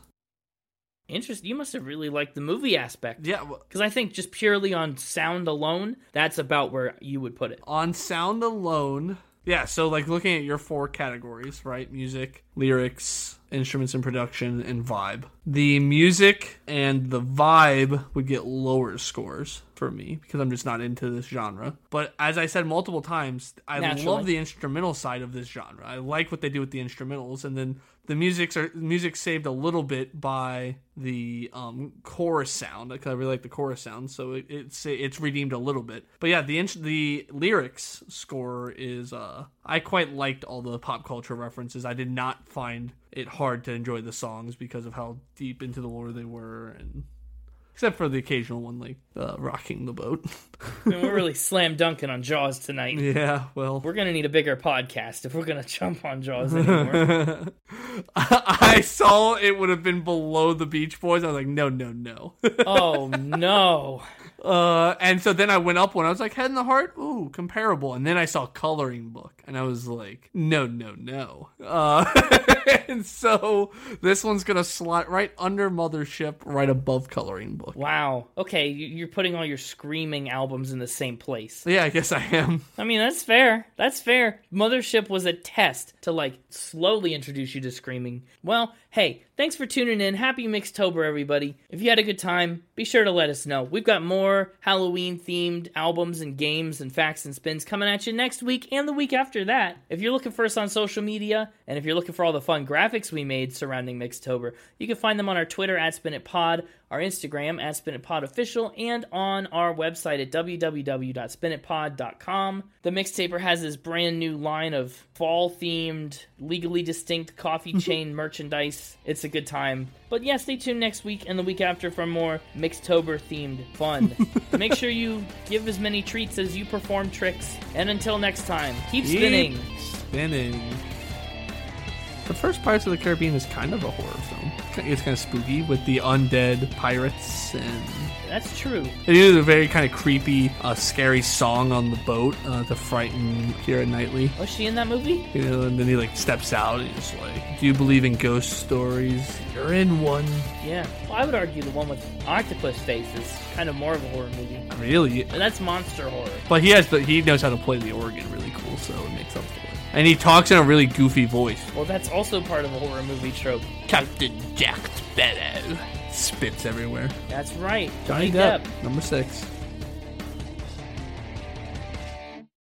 [1.07, 1.47] Interesting.
[1.49, 3.25] You must have really liked the movie aspect.
[3.27, 7.51] Yeah, Because I think just purely on sound alone, that's about where you would put
[7.51, 7.59] it.
[7.67, 9.17] on sound alone.
[9.45, 11.91] Yeah, so like looking at your four categories, right?
[11.91, 15.23] Music, lyrics, instruments and production, and vibe.
[15.45, 20.81] The music and the vibe would get lower scores for me because I'm just not
[20.81, 21.77] into this genre.
[21.89, 24.05] But as I said multiple times, I Naturally.
[24.05, 25.85] love the instrumental side of this genre.
[25.85, 29.45] I like what they do with the instrumentals, and then the music's are music saved
[29.45, 34.11] a little bit by the um, chorus sound because I really like the chorus sound,
[34.11, 36.05] so it, it's it's redeemed a little bit.
[36.19, 41.35] But yeah, the the lyrics score is uh I quite liked all the pop culture
[41.35, 41.85] references.
[41.85, 45.81] I did not find it hard to enjoy the songs because of how deep into
[45.81, 47.03] the lore they were, and
[47.75, 50.23] except for the occasional one like uh, rocking the boat.
[50.85, 52.97] I mean, we're really slam dunking on Jaws tonight.
[52.97, 53.81] yeah, well.
[53.81, 57.47] We're gonna need a bigger podcast if we're gonna jump on Jaws anymore.
[58.15, 61.25] I saw it would have been below the Beach Boys.
[61.25, 62.35] I was like, no, no, no.
[62.65, 64.03] oh no!
[64.43, 66.05] Uh, and so then I went up one.
[66.05, 67.93] I was like, Head and the Heart, ooh, comparable.
[67.93, 71.49] And then I saw Coloring Book, and I was like, no, no, no.
[71.63, 72.05] Uh,
[72.87, 73.71] and so
[74.01, 77.75] this one's gonna slot right under Mothership, right above Coloring Book.
[77.75, 78.27] Wow.
[78.37, 81.63] Okay, you- you're putting all your screaming albums in the same place.
[81.65, 82.63] Yeah, I guess I am.
[82.77, 83.67] I mean, that's fair.
[83.77, 84.41] That's fair.
[84.53, 88.23] Mothership was a test to like slowly introduce you to screaming.
[88.43, 90.13] Well, hey, thanks for tuning in.
[90.15, 91.57] Happy Mixtober, everybody.
[91.69, 93.63] If you had a good time, be sure to let us know.
[93.63, 94.24] We've got more
[94.59, 98.87] Halloween themed albums and games and facts and spins coming at you next week and
[98.87, 99.77] the week after that.
[99.89, 102.41] If you're looking for us on social media, and if you're looking for all the
[102.41, 106.65] fun graphics we made surrounding Mixtober, you can find them on our Twitter at SpinItPod,
[106.91, 112.63] our Instagram at SpinItPodOfficial, and on our website at www.spinitpod.com.
[112.83, 117.79] The Mixtaper has this brand new line of fall themed, legally distinct coffee mm-hmm.
[117.79, 118.97] chain merchandise.
[119.05, 119.87] It's a good time.
[120.09, 124.15] But yeah, stay tuned next week and the week after for more Mixtober themed fun.
[124.57, 127.57] Make sure you give as many treats as you perform tricks.
[127.73, 129.53] And until next time, keep spinning.
[129.53, 130.94] Keep spinning.
[132.27, 134.51] The first Pirates of the Caribbean is kind of a horror film.
[134.77, 137.83] It's kind of spooky with the undead pirates and
[138.27, 138.87] That's true.
[139.05, 142.75] It is a very kind of creepy, uh, scary song on the boat uh, to
[142.75, 144.31] frighten Keira Knightley.
[144.39, 145.29] Was she in that movie?
[145.33, 148.15] You know, and then he like steps out and he's like, "Do you believe in
[148.15, 149.39] ghost stories?
[149.53, 150.25] You're in one."
[150.65, 150.87] Yeah.
[151.07, 154.09] Well, I would argue the one with octopus face is kind of more of a
[154.09, 154.59] horror movie.
[154.79, 155.21] Really?
[155.21, 156.29] And that's monster horror.
[156.49, 159.11] But he has the he knows how to play the organ really cool, so it
[159.11, 159.64] makes up for it.
[159.95, 161.63] And he talks in a really goofy voice.
[161.73, 163.61] Well, that's also part of a horror movie trope.
[163.87, 165.77] Captain Jack Sparrow
[166.11, 167.09] spits everywhere.
[167.29, 167.89] That's right.
[168.05, 169.45] Johnny Depp, number six.